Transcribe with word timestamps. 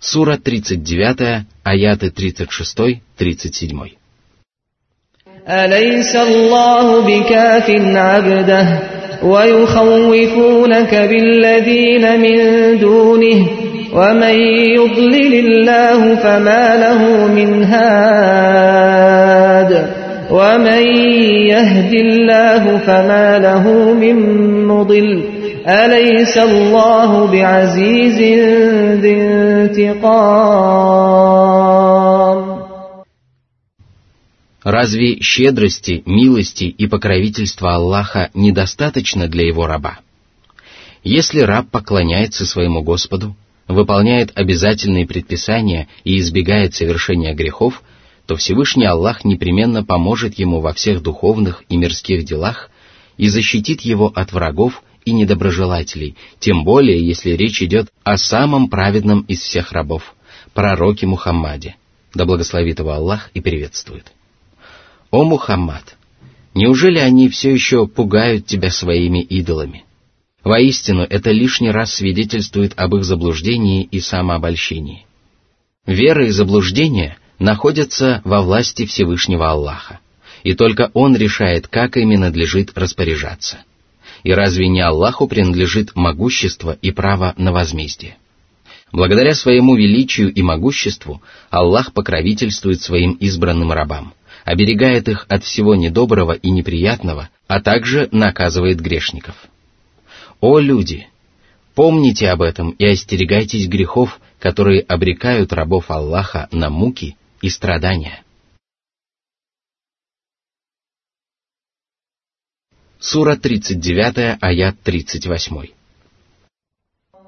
Сура 0.00 0.36
39, 0.36 1.46
аяты 1.64 2.10
36-37. 2.10 3.96
أليس 5.48 6.16
الله 6.16 7.00
بكاف 7.00 7.70
عبده 7.96 8.80
ويخوفونك 9.22 10.94
بالذين 10.94 12.20
من 12.20 12.38
دونه 12.78 13.46
ومن 13.92 14.34
يضلل 14.78 15.34
الله 15.34 16.14
فما 16.14 16.76
له 16.76 17.26
من 17.26 17.64
هاد 17.64 18.96
ومن 20.30 20.82
يهد 21.46 21.92
الله 21.94 22.76
فما 22.78 23.38
له 23.38 23.92
من 23.92 24.16
مضل 24.66 25.24
أليس 25.66 26.38
الله 26.38 27.26
بعزيز 27.26 28.18
ذي 29.00 29.14
انتقام 29.22 30.56
Разве 34.66 35.20
щедрости, 35.20 36.02
милости 36.06 36.64
и 36.64 36.88
покровительства 36.88 37.76
Аллаха 37.76 38.30
недостаточно 38.34 39.28
для 39.28 39.46
его 39.46 39.68
раба? 39.68 40.00
Если 41.04 41.38
раб 41.38 41.70
поклоняется 41.70 42.44
своему 42.44 42.82
Господу, 42.82 43.36
выполняет 43.68 44.32
обязательные 44.34 45.06
предписания 45.06 45.86
и 46.02 46.18
избегает 46.18 46.74
совершения 46.74 47.32
грехов, 47.32 47.80
то 48.26 48.34
Всевышний 48.34 48.86
Аллах 48.86 49.24
непременно 49.24 49.84
поможет 49.84 50.34
ему 50.36 50.60
во 50.60 50.72
всех 50.72 51.00
духовных 51.00 51.62
и 51.68 51.76
мирских 51.76 52.24
делах 52.24 52.70
и 53.16 53.28
защитит 53.28 53.82
его 53.82 54.10
от 54.12 54.32
врагов 54.32 54.82
и 55.05 55.11
недоброжелателей, 55.11 56.15
тем 56.39 56.63
более 56.63 57.05
если 57.05 57.31
речь 57.31 57.61
идет 57.61 57.89
о 58.03 58.17
самом 58.17 58.69
праведном 58.69 59.21
из 59.21 59.39
всех 59.41 59.71
рабов, 59.71 60.15
пророке 60.53 61.07
Мухаммаде, 61.07 61.75
да 62.13 62.25
благословит 62.25 62.79
его 62.79 62.91
Аллах 62.91 63.29
и 63.33 63.41
приветствует. 63.41 64.11
«О 65.11 65.23
Мухаммад, 65.23 65.97
неужели 66.53 66.99
они 66.99 67.29
все 67.29 67.53
еще 67.53 67.87
пугают 67.87 68.45
тебя 68.45 68.69
своими 68.71 69.19
идолами? 69.19 69.85
Воистину, 70.43 71.03
это 71.03 71.31
лишний 71.31 71.69
раз 71.69 71.93
свидетельствует 71.93 72.73
об 72.75 72.95
их 72.95 73.03
заблуждении 73.03 73.83
и 73.83 73.99
самообольщении. 73.99 75.05
Вера 75.85 76.25
и 76.25 76.31
заблуждение 76.31 77.17
находятся 77.37 78.21
во 78.23 78.41
власти 78.41 78.85
Всевышнего 78.85 79.49
Аллаха, 79.49 79.99
и 80.43 80.53
только 80.53 80.89
Он 80.93 81.15
решает, 81.15 81.67
как 81.67 81.97
ими 81.97 82.15
надлежит 82.15 82.71
распоряжаться. 82.75 83.63
И 84.23 84.31
разве 84.33 84.67
не 84.67 84.81
Аллаху 84.81 85.27
принадлежит 85.27 85.95
могущество 85.95 86.77
и 86.81 86.91
право 86.91 87.33
на 87.37 87.51
возмездие? 87.51 88.17
Благодаря 88.91 89.33
своему 89.35 89.75
величию 89.75 90.33
и 90.33 90.41
могуществу 90.41 91.21
Аллах 91.49 91.93
покровительствует 91.93 92.81
своим 92.81 93.13
избранным 93.13 93.71
рабам– 93.71 94.13
оберегает 94.43 95.07
их 95.07 95.25
от 95.29 95.43
всего 95.43 95.75
недоброго 95.75 96.33
и 96.33 96.49
неприятного, 96.49 97.29
а 97.47 97.61
также 97.61 98.09
наказывает 98.11 98.79
грешников. 98.79 99.35
О 100.39 100.59
люди! 100.59 101.07
Помните 101.75 102.29
об 102.29 102.41
этом 102.41 102.71
и 102.71 102.85
остерегайтесь 102.85 103.67
грехов, 103.67 104.19
которые 104.39 104.81
обрекают 104.81 105.53
рабов 105.53 105.89
Аллаха 105.89 106.47
на 106.51 106.69
муки 106.69 107.15
и 107.41 107.49
страдания. 107.49 108.23
Сура 113.00 113.36
39, 113.36 114.38
аят 114.40 114.74
38. 114.84 115.76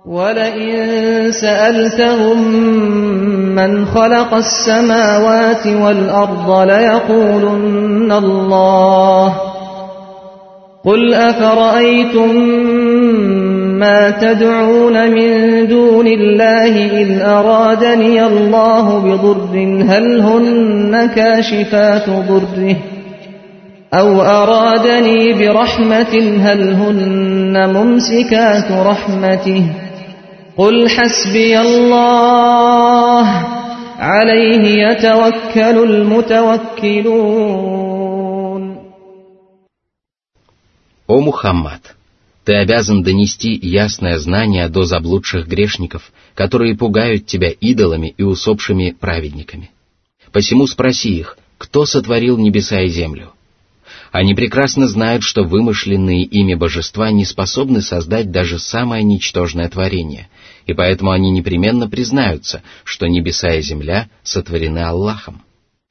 ولئن 0.07 1.33
سألتهم 1.33 2.39
من 3.55 3.87
خلق 3.87 4.35
السماوات 4.35 5.67
والأرض 5.67 6.69
ليقولن 6.71 8.13
الله 8.13 9.35
قل 10.85 11.15
أفرأيتم 11.15 12.37
ما 13.79 14.11
تدعون 14.11 15.11
من 15.11 15.31
دون 15.69 16.07
الله 16.07 17.03
إن 17.03 17.21
أرادني 17.21 18.27
الله 18.27 18.99
بضر 18.99 19.55
هل 19.89 20.21
هن 20.21 21.11
كاشفات 21.15 22.11
ضره 22.11 22.77
أو 23.95 24.23
أرادني 24.23 25.33
برحمة 25.33 26.15
هل 26.41 26.73
هن 26.73 27.73
ممسكات 27.73 28.73
رحمته ۖ 28.73 29.89
قل 30.59 30.89
حسبي 30.91 31.61
الله 31.61 33.27
عليه 33.99 34.65
يتوكل 34.87 35.77
المتوكلون 35.91 37.39
О 41.07 41.21
Мухаммад! 41.21 41.95
Ты 42.45 42.55
обязан 42.55 43.03
донести 43.03 43.55
ясное 43.63 44.19
знание 44.19 44.69
до 44.69 44.83
заблудших 44.85 45.47
грешников, 45.47 46.13
которые 46.35 46.77
пугают 46.77 47.27
тебя 47.27 47.51
идолами 47.51 48.15
и 48.19 48.23
усопшими 48.25 48.97
праведниками. 48.99 49.71
Посему 50.33 50.67
спроси 50.67 51.11
их, 51.19 51.39
кто 51.57 51.87
сотворил 51.87 52.37
небеса 52.37 52.81
и 52.81 52.89
землю? 52.89 53.33
они 54.14 54.36
прекрасно 54.36 54.88
знают, 54.88 55.24
что 55.24 55.42
вымышленные 55.42 56.24
ими 56.24 56.54
божества 56.54 57.10
не 57.10 57.26
способны 57.26 57.82
создать 57.82 58.30
даже 58.30 58.60
самое 58.60 59.04
ничтожное 59.04 59.68
творение, 59.70 60.30
и 60.68 60.74
поэтому 60.74 61.10
они 61.10 61.32
непременно 61.32 61.90
признаются, 61.90 62.62
что 62.84 63.08
небеса 63.08 63.56
и 63.56 63.64
земля 63.64 64.10
сотворены 64.22 64.78
Аллахом. 64.78 65.42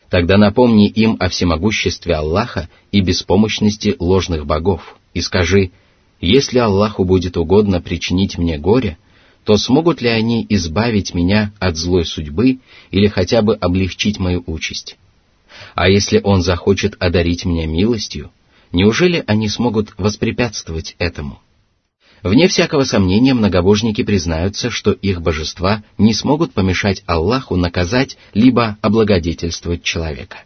Тогда 0.09 0.37
напомни 0.37 0.87
им 0.87 1.17
о 1.19 1.29
всемогуществе 1.29 2.15
Аллаха 2.15 2.69
и 2.93 3.01
беспомощности 3.01 3.97
ложных 3.99 4.47
богов, 4.47 4.97
и 5.15 5.21
скажи, 5.21 5.73
если 6.21 6.61
Аллаху 6.61 7.05
будет 7.05 7.37
угодно 7.37 7.81
причинить 7.81 8.39
мне 8.39 8.57
горе, 8.57 8.99
то 9.45 9.57
смогут 9.57 10.01
ли 10.01 10.09
они 10.09 10.47
избавить 10.49 11.13
меня 11.13 11.51
от 11.59 11.77
злой 11.77 12.07
судьбы 12.07 12.61
или 12.93 13.09
хотя 13.09 13.43
бы 13.43 13.57
облегчить 13.57 14.21
мою 14.21 14.45
участь? 14.47 14.97
А 15.75 15.89
если 15.89 16.21
Он 16.23 16.43
захочет 16.43 16.97
одарить 16.99 17.45
меня 17.45 17.67
милостью, 17.67 18.31
неужели 18.73 19.25
они 19.27 19.49
смогут 19.49 19.95
воспрепятствовать 19.97 20.97
этому? 20.99 21.41
Вне 22.23 22.47
всякого 22.47 22.85
сомнения 22.85 23.35
многобожники 23.35 24.05
признаются, 24.05 24.71
что 24.71 24.93
их 24.93 25.21
божества 25.23 25.83
не 25.99 26.15
смогут 26.15 26.53
помешать 26.53 27.03
Аллаху 27.07 27.57
наказать 27.57 28.17
либо 28.33 28.77
облагодетельствовать 28.81 29.83
человека. 29.83 30.39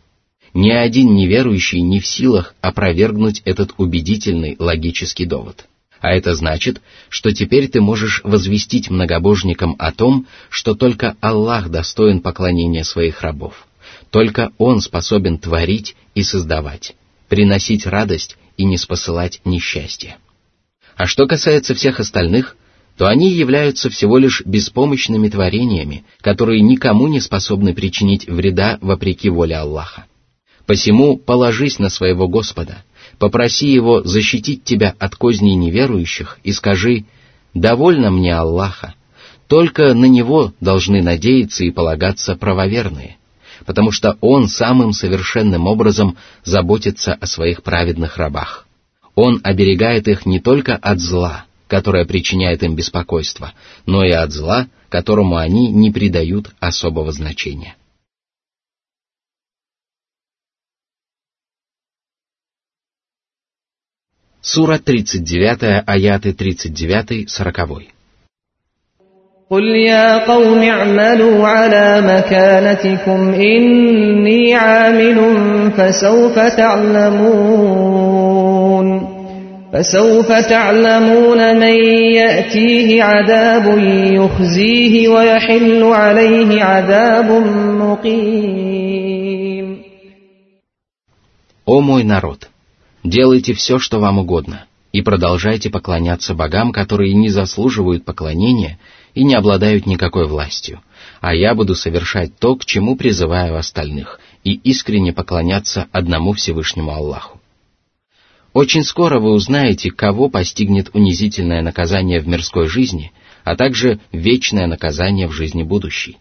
Ни 0.55 0.71
один 0.71 1.15
неверующий 1.15 1.83
не 1.83 2.01
в 2.01 2.07
силах 2.07 2.55
опровергнуть 2.63 3.43
этот 3.45 3.75
убедительный 3.77 4.57
логический 4.59 5.27
довод. 5.27 5.67
А 6.01 6.15
это 6.15 6.35
значит, 6.35 6.81
что 7.11 7.33
теперь 7.33 7.69
ты 7.69 7.83
можешь 7.83 8.23
возвестить 8.25 8.89
многобожникам 8.89 9.77
о 9.79 9.93
том, 9.93 10.27
что 10.49 10.75
только 10.75 11.17
Аллах 11.21 11.69
достоин 11.69 12.21
поклонения 12.21 12.85
своих 12.85 13.21
рабов. 13.21 13.66
Только 14.11 14.53
Он 14.59 14.81
способен 14.81 15.39
творить 15.39 15.97
и 16.15 16.23
создавать, 16.23 16.95
приносить 17.29 17.87
радость 17.87 18.37
и 18.57 18.65
не 18.65 18.79
спосылать 18.79 19.41
несчастье. 19.45 20.17
А 20.97 21.07
что 21.07 21.27
касается 21.27 21.75
всех 21.75 22.01
остальных, 22.01 22.57
то 22.97 23.07
они 23.07 23.31
являются 23.31 23.91
всего 23.91 24.17
лишь 24.17 24.43
беспомощными 24.47 25.29
творениями, 25.29 26.05
которые 26.23 26.63
никому 26.63 27.09
не 27.09 27.21
способны 27.21 27.75
причинить 27.75 28.27
вреда 28.27 28.79
вопреки 28.81 29.29
воле 29.29 29.57
Аллаха. 29.57 30.07
Посему 30.65 31.19
положись 31.19 31.79
на 31.79 31.91
своего 31.91 32.27
Господа, 32.27 32.85
попроси 33.19 33.69
Его 33.71 34.03
защитить 34.03 34.65
тебя 34.65 34.95
от 34.99 35.15
козней 35.15 35.55
неверующих 35.55 36.39
и 36.43 36.53
скажи 36.53 37.05
«Довольно 37.53 38.11
мне 38.11 38.35
Аллаха, 38.35 38.95
только 39.47 39.95
на 39.95 40.07
Него 40.07 40.55
должны 40.61 41.03
надеяться 41.03 41.65
и 41.65 41.71
полагаться 41.71 42.35
правоверные, 42.35 43.16
потому 43.65 43.91
что 43.91 44.17
Он 44.21 44.49
самым 44.49 44.93
совершенным 44.93 45.67
образом 45.67 46.17
заботится 46.45 47.15
о 47.15 47.27
своих 47.27 47.63
праведных 47.63 48.17
рабах». 48.17 48.67
Он 49.17 49.41
оберегает 49.43 50.09
их 50.09 50.27
не 50.27 50.41
только 50.41 50.77
от 50.77 51.01
зла, 51.01 51.47
которое 51.69 52.05
причиняет 52.05 52.63
им 52.63 52.77
беспокойство, 52.77 53.55
но 53.87 54.05
и 54.05 54.11
от 54.11 54.31
зла, 54.31 54.69
которому 54.91 55.37
они 55.37 55.73
не 55.73 55.91
придают 55.91 56.55
особого 56.61 57.11
значения. 57.13 57.77
Сура 64.43 64.79
39, 64.79 65.83
аяты 65.87 66.31
39-40. 66.31 67.89
قل 69.52 69.64
يا 69.64 70.26
قوم 70.26 70.62
اعملوا 70.64 71.48
على 71.48 72.02
مكانتكم 72.02 73.34
إني 73.34 74.56
عامل 74.56 75.20
فسوف 75.78 76.40
تعلمون 76.40 77.92
فسوف 79.74 80.32
تعلمون 80.32 81.60
من 81.60 81.76
يأتيه 82.16 83.04
عذاب 83.04 83.78
يخزيه 84.14 85.08
ويحل 85.10 85.84
عليه 85.84 86.64
عذاب 86.64 87.32
مقيم 87.82 89.32
«О 91.66 91.80
мой 91.80 92.04
народ, 92.04 92.50
делайте 93.04 93.54
все, 93.54 93.80
что 93.80 94.00
вам 94.00 94.20
угодно, 94.20 94.66
и 94.92 95.02
продолжайте 95.02 95.70
поклоняться 95.70 96.34
богам, 96.34 96.72
которые 96.74 97.14
не 97.14 97.30
заслуживают 97.30 98.04
поклонения 98.04 98.78
и 99.17 99.25
не 99.25 99.35
обладают 99.35 99.87
никакой 99.87 100.27
властью, 100.29 100.83
а 101.23 101.35
я 101.35 101.55
буду 101.55 101.75
совершать 101.75 102.39
то, 102.39 102.55
к 102.55 102.67
чему 102.67 102.97
призываю 102.97 103.57
остальных, 103.57 104.21
и 104.45 104.53
искренне 104.53 105.15
поклоняться 105.15 105.89
одному 105.91 106.35
Всевышнему 106.35 106.93
Аллаху. 106.93 107.41
Очень 108.53 108.85
скоро 108.85 109.19
вы 109.19 109.31
узнаете, 109.31 109.91
кого 109.91 110.29
постигнет 110.29 110.91
унизительное 110.93 111.63
наказание 111.63 112.21
в 112.21 112.29
мирской 112.29 112.69
жизни, 112.69 113.11
а 113.43 113.57
также 113.57 114.01
вечное 114.13 114.67
наказание 114.67 115.29
в 115.29 115.33
жизни 115.33 115.63
будущей. 115.63 116.19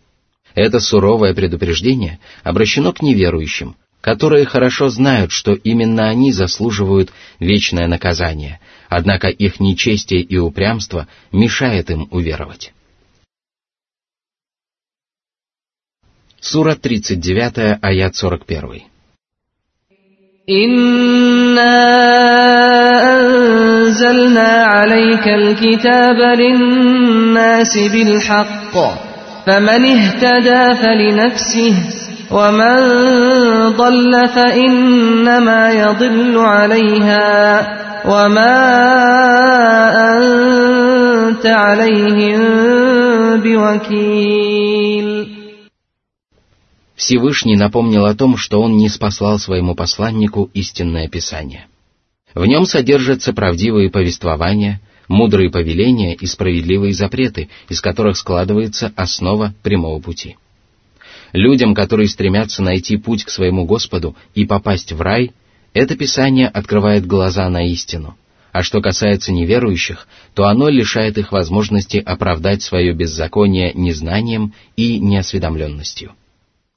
Это 0.54 0.80
суровое 0.80 1.34
предупреждение 1.34 2.20
обращено 2.44 2.94
к 2.94 3.02
неверующим, 3.02 3.76
которые 4.00 4.46
хорошо 4.46 4.88
знают, 4.88 5.34
что 5.34 5.54
именно 5.54 6.08
они 6.08 6.32
заслуживают 6.32 7.12
вечное 7.42 7.88
наказание, 7.88 8.62
однако 8.88 9.28
их 9.28 9.60
нечестие 9.60 10.22
и 10.22 10.38
упрямство 10.38 11.10
мешает 11.34 11.90
им 11.90 12.08
уверовать. 12.12 12.72
Сура 16.45 16.75
39, 16.75 17.79
аят 17.83 18.15
41. 18.15 18.91
إنا 20.51 21.77
أنزلنا 23.13 24.65
عليك 24.65 25.29
الكتاب 25.29 26.17
للناس 26.39 27.79
بالحق 27.79 28.75
فمن 29.47 29.85
اهتدى 29.85 30.75
فلنفسه 30.83 31.75
ومن 32.31 32.77
ضل 33.77 34.29
فإنما 34.29 35.71
يضل 35.73 36.39
عليها 36.39 37.69
وما 38.07 38.57
أنت 40.17 41.47
عليهم 41.47 42.41
بوكيل 43.41 45.14
Всевышний 46.96 47.58
напомнил 47.58 48.06
о 48.06 48.16
том, 48.16 48.38
что 48.38 48.62
он 48.62 48.78
не 48.78 48.88
спаслал 48.88 49.38
своему 49.38 49.76
посланнику 49.76 50.50
истинное 50.54 51.10
Писание. 51.10 51.68
В 52.34 52.46
нем 52.46 52.66
содержатся 52.66 53.34
правдивые 53.34 53.90
повествования, 53.90 54.82
мудрые 55.08 55.50
повеления 55.50 56.16
и 56.16 56.26
справедливые 56.26 56.94
запреты, 56.94 57.50
из 57.70 57.82
которых 57.82 58.18
складывается 58.18 58.94
основа 58.96 59.54
прямого 59.62 60.00
пути. 60.00 60.38
Людям, 61.34 61.76
которые 61.76 62.08
стремятся 62.08 62.64
найти 62.64 62.96
путь 62.96 63.26
к 63.26 63.30
своему 63.30 63.66
Господу 63.66 64.16
и 64.34 64.46
попасть 64.46 64.94
в 64.94 65.02
рай, 65.02 65.34
это 65.74 65.98
Писание 65.98 66.48
открывает 66.48 67.06
глаза 67.06 67.50
на 67.50 67.68
истину, 67.68 68.16
а 68.54 68.64
что 68.64 68.82
касается 68.82 69.34
неверующих, 69.34 70.08
то 70.34 70.46
оно 70.46 70.70
лишает 70.70 71.18
их 71.18 71.34
возможности 71.34 71.98
оправдать 71.98 72.62
свое 72.62 72.94
беззаконие 72.94 73.74
незнанием 73.74 74.54
и 74.78 74.98
неосведомленностью. 75.00 76.14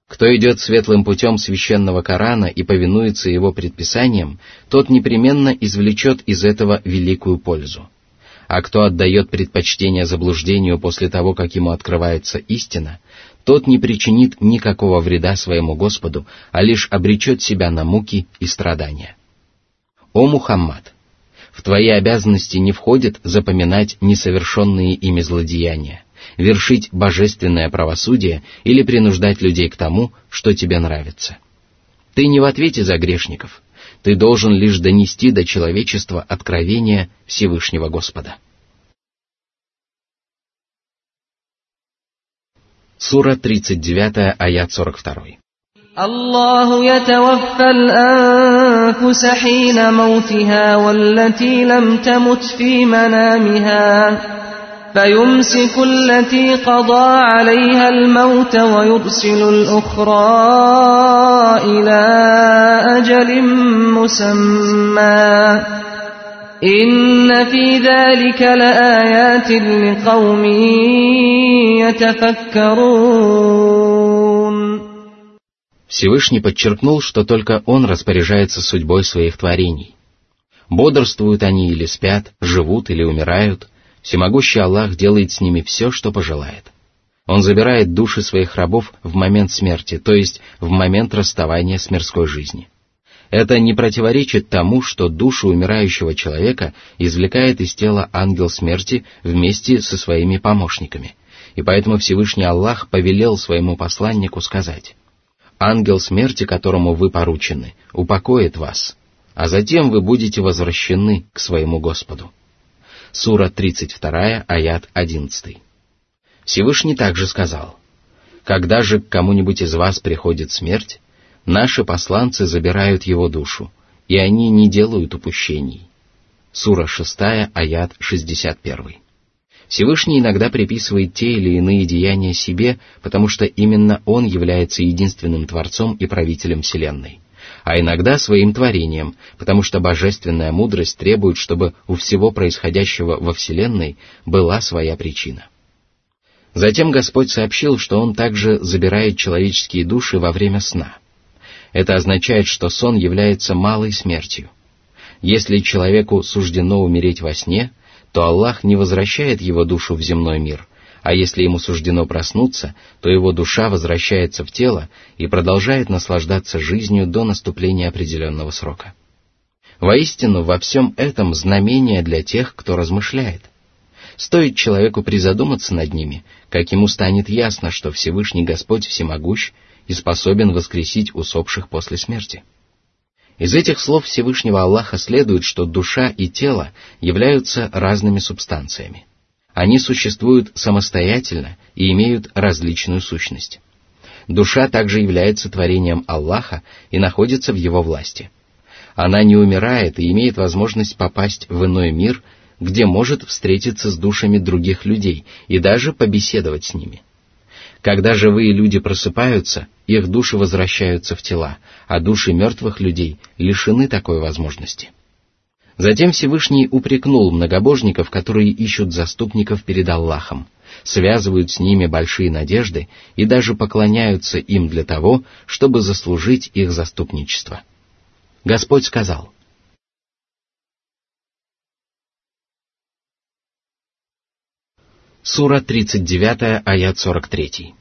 Кто 0.09 0.35
идет 0.35 0.59
светлым 0.59 1.05
путем 1.05 1.37
священного 1.37 2.01
Корана 2.01 2.47
и 2.47 2.63
повинуется 2.63 3.29
его 3.29 3.53
предписаниям, 3.53 4.41
тот 4.71 4.89
непременно 4.89 5.51
извлечет 5.51 6.23
из 6.23 6.45
этого 6.45 6.81
великую 6.85 7.39
пользу. 7.39 7.91
А 8.49 8.63
кто 8.63 8.85
отдает 8.85 9.29
предпочтение 9.29 10.07
заблуждению 10.07 10.79
после 10.79 11.11
того, 11.11 11.35
как 11.35 11.55
ему 11.55 11.71
открывается 11.71 12.39
истина, 12.39 13.01
тот 13.45 13.67
не 13.67 13.79
причинит 13.79 14.41
никакого 14.41 15.01
вреда 15.01 15.37
своему 15.37 15.75
Господу, 15.75 16.27
а 16.53 16.63
лишь 16.63 16.89
обречет 16.91 17.43
себя 17.43 17.71
на 17.71 17.85
муки 17.85 18.27
и 18.41 18.47
страдания. 18.47 19.15
О 20.15 20.27
Мухаммад! 20.27 20.95
В 21.53 21.63
твои 21.63 21.89
обязанности 21.89 22.57
не 22.57 22.73
входит 22.73 23.21
запоминать 23.25 23.99
несовершенные 24.01 24.95
ими 24.95 25.21
злодеяния 25.21 26.03
вершить 26.38 26.90
божественное 26.92 27.70
правосудие 27.70 28.44
или 28.64 28.84
принуждать 28.84 29.42
людей 29.42 29.70
к 29.70 29.76
тому, 29.76 30.14
что 30.30 30.54
тебе 30.54 30.80
нравится. 30.80 31.38
Ты 32.14 32.28
не 32.28 32.40
в 32.40 32.44
ответе 32.44 32.84
за 32.84 32.98
грешников, 32.98 33.62
ты 34.04 34.16
должен 34.16 34.54
лишь 34.54 34.80
донести 34.80 35.32
до 35.32 35.46
человечества 35.46 36.24
откровение 36.28 37.10
Всевышнего 37.26 37.90
Господа. 37.90 38.36
Сура 42.98 43.36
39, 43.36 44.36
аят 44.38 44.72
42. 44.72 45.38
الله 46.00 46.86
يتوفى 46.86 47.64
الأنفس 47.64 49.26
حين 49.26 49.94
موتها 49.94 50.76
والتي 50.76 51.66
لم 51.66 51.98
تمت 51.98 52.44
في 52.44 52.86
منامها 52.86 54.22
فيمسك 54.94 55.78
التي 55.78 56.56
قضى 56.56 57.10
عليها 57.34 57.90
الموت 57.90 58.56
ويرسل 58.56 59.50
الأخرى 59.50 60.22
إلى 61.66 62.02
أجل 62.98 63.42
مسمى 63.94 65.62
إن 66.64 67.46
في 67.46 67.78
ذلك 67.78 68.42
لآيات 68.42 69.52
لقوم 69.52 70.46
يتفكرون 71.90 73.34
Всевышний 75.88 76.40
подчеркнул, 76.40 77.02
что 77.02 77.24
только 77.24 77.62
Он 77.68 77.86
распоряжается 77.86 78.62
судьбой 78.62 79.04
своих 79.04 79.38
творений. 79.38 79.96
Бодрствуют 80.70 81.44
они 81.44 81.70
или 81.70 81.86
спят, 81.86 82.32
живут 82.42 82.90
или 82.90 83.04
умирают – 83.04 83.74
Всемогущий 84.03 84.61
Аллах 84.61 84.97
делает 84.97 85.33
с 85.33 85.41
ними 85.41 85.61
все, 85.63 85.91
что 85.91 86.13
пожелает. 86.13 86.65
Он 87.27 87.43
забирает 87.43 87.93
души 87.93 88.23
своих 88.23 88.57
рабов 88.57 88.93
в 89.03 89.15
момент 89.15 89.51
смерти, 89.51 89.99
то 89.99 90.15
есть 90.15 90.41
в 90.61 90.69
момент 90.71 91.15
расставания 91.15 91.77
с 91.77 91.91
мирской 91.91 92.27
жизнью. 92.27 92.67
Это 93.31 93.59
не 93.59 93.75
противоречит 93.75 94.49
тому, 94.49 94.81
что 94.81 95.11
душу 95.11 95.49
умирающего 95.49 96.15
человека 96.15 96.73
извлекает 96.97 97.61
из 97.61 97.75
тела 97.75 98.09
ангел 98.13 98.49
смерти 98.49 99.05
вместе 99.23 99.83
со 99.83 99.99
своими 99.99 100.39
помощниками. 100.39 101.15
И 101.55 101.63
поэтому 101.63 101.99
Всевышний 101.99 102.45
Аллах 102.45 102.89
повелел 102.89 103.37
своему 103.37 103.77
посланнику 103.77 104.41
сказать, 104.41 104.97
«Ангел 105.59 106.01
смерти, 106.01 106.47
которому 106.47 106.95
вы 106.95 107.11
поручены, 107.11 107.75
упокоит 107.93 108.57
вас, 108.57 108.97
а 109.35 109.49
затем 109.49 109.91
вы 109.91 110.01
будете 110.01 110.41
возвращены 110.41 111.27
к 111.35 111.41
своему 111.41 111.81
Господу». 111.81 112.31
Сура 113.13 113.49
32, 113.49 114.45
аят 114.47 114.89
11. 114.93 115.57
Всевышний 116.45 116.95
также 116.95 117.27
сказал, 117.27 117.79
«Когда 118.45 118.83
же 118.83 119.01
к 119.01 119.09
кому-нибудь 119.09 119.63
из 119.63 119.75
вас 119.75 119.99
приходит 119.99 120.53
смерть, 120.53 121.01
наши 121.47 121.85
посланцы 121.85 122.47
забирают 122.47 123.05
его 123.05 123.29
душу, 123.29 123.73
и 124.09 124.19
они 124.19 124.51
не 124.51 124.69
делают 124.69 125.15
упущений». 125.15 125.83
Сура 126.53 126.87
6, 126.87 127.19
аят 127.55 127.93
61. 127.99 128.97
Всевышний 129.69 130.21
иногда 130.21 130.49
приписывает 130.49 131.15
те 131.15 131.31
или 131.31 131.57
иные 131.57 131.85
деяния 131.85 132.33
себе, 132.33 132.79
потому 133.03 133.29
что 133.29 133.45
именно 133.45 134.03
Он 134.07 134.25
является 134.25 134.83
единственным 134.83 135.47
Творцом 135.47 135.95
и 135.97 136.07
правителем 136.07 136.63
Вселенной 136.63 137.21
а 137.65 137.79
иногда 137.79 138.19
своим 138.19 138.53
творением, 138.53 139.15
потому 139.39 139.63
что 139.63 139.81
божественная 139.81 140.53
мудрость 140.53 140.97
требует, 140.99 141.37
чтобы 141.37 141.75
у 141.87 141.95
всего 141.95 142.31
происходящего 142.31 143.19
во 143.21 143.33
Вселенной 143.33 143.97
была 144.25 144.61
своя 144.61 144.97
причина. 144.97 145.47
Затем 146.55 146.91
Господь 146.91 147.31
сообщил, 147.31 147.79
что 147.79 148.01
Он 148.01 148.15
также 148.15 148.59
забирает 148.59 149.17
человеческие 149.17 149.85
души 149.85 150.19
во 150.19 150.33
время 150.33 150.61
сна. 150.61 150.97
Это 151.73 151.95
означает, 151.95 152.47
что 152.47 152.69
сон 152.69 152.97
является 152.97 153.55
малой 153.55 153.93
смертью. 153.93 154.51
Если 155.21 155.59
человеку 155.59 156.23
суждено 156.23 156.81
умереть 156.81 157.21
во 157.21 157.35
сне, 157.35 157.73
то 158.13 158.23
Аллах 158.23 158.65
не 158.65 158.77
возвращает 158.77 159.41
его 159.41 159.65
душу 159.65 159.95
в 159.95 160.01
земной 160.01 160.39
мир– 160.39 160.67
а 161.03 161.15
если 161.15 161.43
ему 161.43 161.59
суждено 161.59 162.07
проснуться, 162.07 162.75
то 163.01 163.09
его 163.09 163.33
душа 163.33 163.69
возвращается 163.69 164.45
в 164.45 164.53
тело 164.53 164.89
и 165.17 165.27
продолжает 165.27 165.89
наслаждаться 165.89 166.59
жизнью 166.59 167.07
до 167.07 167.25
наступления 167.25 167.89
определенного 167.89 168.51
срока. 168.51 168.95
Воистину, 169.81 170.43
во 170.43 170.59
всем 170.59 170.95
этом 170.97 171.35
знамение 171.35 172.03
для 172.03 172.23
тех, 172.23 172.55
кто 172.55 172.77
размышляет. 172.77 173.43
Стоит 174.17 174.57
человеку 174.57 175.03
призадуматься 175.05 175.75
над 175.75 175.95
ними, 175.95 176.25
как 176.51 176.73
ему 176.73 176.89
станет 176.89 177.29
ясно, 177.29 177.71
что 177.71 177.93
Всевышний 177.93 178.45
Господь 178.45 178.87
всемогущ 178.87 179.53
и 179.87 179.93
способен 179.93 180.53
воскресить 180.53 181.15
усопших 181.15 181.69
после 181.69 181.97
смерти. 181.97 182.43
Из 183.39 183.55
этих 183.55 183.79
слов 183.79 184.05
Всевышнего 184.05 184.63
Аллаха 184.63 184.99
следует, 184.99 185.45
что 185.45 185.65
душа 185.65 186.09
и 186.09 186.29
тело 186.29 186.73
являются 187.01 187.71
разными 187.73 188.19
субстанциями. 188.19 189.07
Они 189.59 189.81
существуют 189.81 190.53
самостоятельно 190.55 191.57
и 191.75 191.91
имеют 191.91 192.31
различную 192.35 193.01
сущность. 193.01 193.59
Душа 194.29 194.69
также 194.69 195.01
является 195.01 195.51
творением 195.51 196.05
Аллаха 196.07 196.63
и 196.93 197.01
находится 197.01 197.53
в 197.53 197.57
его 197.57 197.83
власти. 197.83 198.31
Она 198.95 199.25
не 199.25 199.35
умирает 199.35 199.99
и 199.99 200.13
имеет 200.13 200.37
возможность 200.37 200.97
попасть 200.97 201.49
в 201.49 201.65
иной 201.65 201.91
мир, 201.91 202.23
где 202.61 202.87
может 202.87 203.25
встретиться 203.25 203.91
с 203.91 203.99
душами 203.99 204.39
других 204.39 204.85
людей 204.85 205.25
и 205.49 205.59
даже 205.59 205.93
побеседовать 205.93 206.63
с 206.65 206.75
ними. 206.75 207.03
Когда 207.83 208.15
живые 208.15 208.53
люди 208.53 208.79
просыпаются, 208.79 209.67
их 209.89 210.07
души 210.07 210.39
возвращаются 210.39 211.17
в 211.17 211.23
тела, 211.23 211.59
а 211.89 211.99
души 211.99 212.33
мертвых 212.33 212.79
людей 212.79 213.19
лишены 213.39 213.89
такой 213.89 214.21
возможности. 214.21 214.91
Затем 215.79 216.11
Всевышний 216.11 216.67
упрекнул 216.69 217.31
многобожников, 217.31 218.11
которые 218.11 218.51
ищут 218.51 218.93
заступников 218.93 219.63
перед 219.63 219.89
Аллахом, 219.89 220.49
связывают 220.83 221.53
с 221.53 221.61
ними 221.61 221.87
большие 221.87 222.33
надежды 222.33 222.89
и 223.15 223.25
даже 223.25 223.55
поклоняются 223.55 224.39
им 224.39 224.69
для 224.69 224.85
того, 224.85 225.23
чтобы 225.47 225.81
заслужить 225.81 226.51
их 226.53 226.73
заступничество. 226.73 227.63
Господь 228.45 228.87
сказал, 228.87 229.33
Сура 235.23 235.61
39, 235.61 236.63
аят 236.65 236.99
43. 236.99 237.75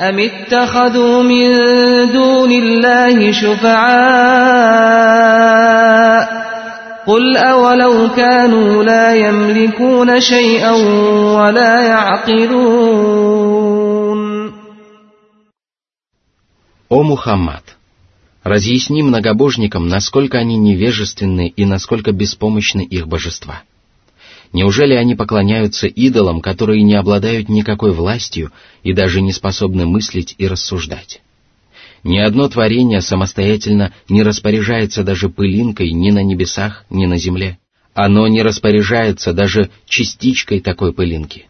أم 0.00 0.18
اتخذوا 0.18 1.22
من 1.22 1.56
دون 2.12 2.52
الله 2.52 3.32
شفعاء 3.32 3.88
قل 7.06 7.36
أولو 7.36 8.08
كانوا 8.16 8.84
لا 8.84 9.14
يملكون 9.14 10.20
شيئا 10.20 10.70
ولا 11.34 11.82
يعقلون 11.82 12.98
О 16.90 17.02
Мухаммад! 17.02 17.64
Разъясни 18.44 19.02
многобожникам, 19.02 19.88
насколько 19.88 20.38
они 20.38 20.56
невежественны 20.56 21.48
и 21.48 21.64
насколько 21.66 22.12
беспомощны 22.12 22.82
их 22.82 23.08
божества. 23.08 23.62
Неужели 24.53 24.93
они 24.93 25.15
поклоняются 25.15 25.87
идолам, 25.87 26.39
которые 26.39 26.83
не 26.83 26.93
обладают 26.93 27.49
никакой 27.49 27.91
властью 27.91 28.51
и 28.83 28.93
даже 28.93 29.19
не 29.19 29.33
способны 29.33 29.87
мыслить 29.87 30.35
и 30.37 30.47
рассуждать? 30.47 31.21
Ни 32.03 32.19
одно 32.19 32.47
творение 32.49 33.01
самостоятельно 33.01 33.93
не 34.09 34.21
распоряжается 34.21 35.03
даже 35.03 35.29
пылинкой 35.29 35.91
ни 35.91 36.11
на 36.11 36.21
небесах, 36.21 36.85
ни 36.91 37.07
на 37.07 37.17
земле. 37.17 37.57
Оно 37.95 38.27
не 38.27 38.43
распоряжается 38.43 39.33
даже 39.33 39.71
частичкой 39.87 40.59
такой 40.59 40.93
пылинки. 40.93 41.47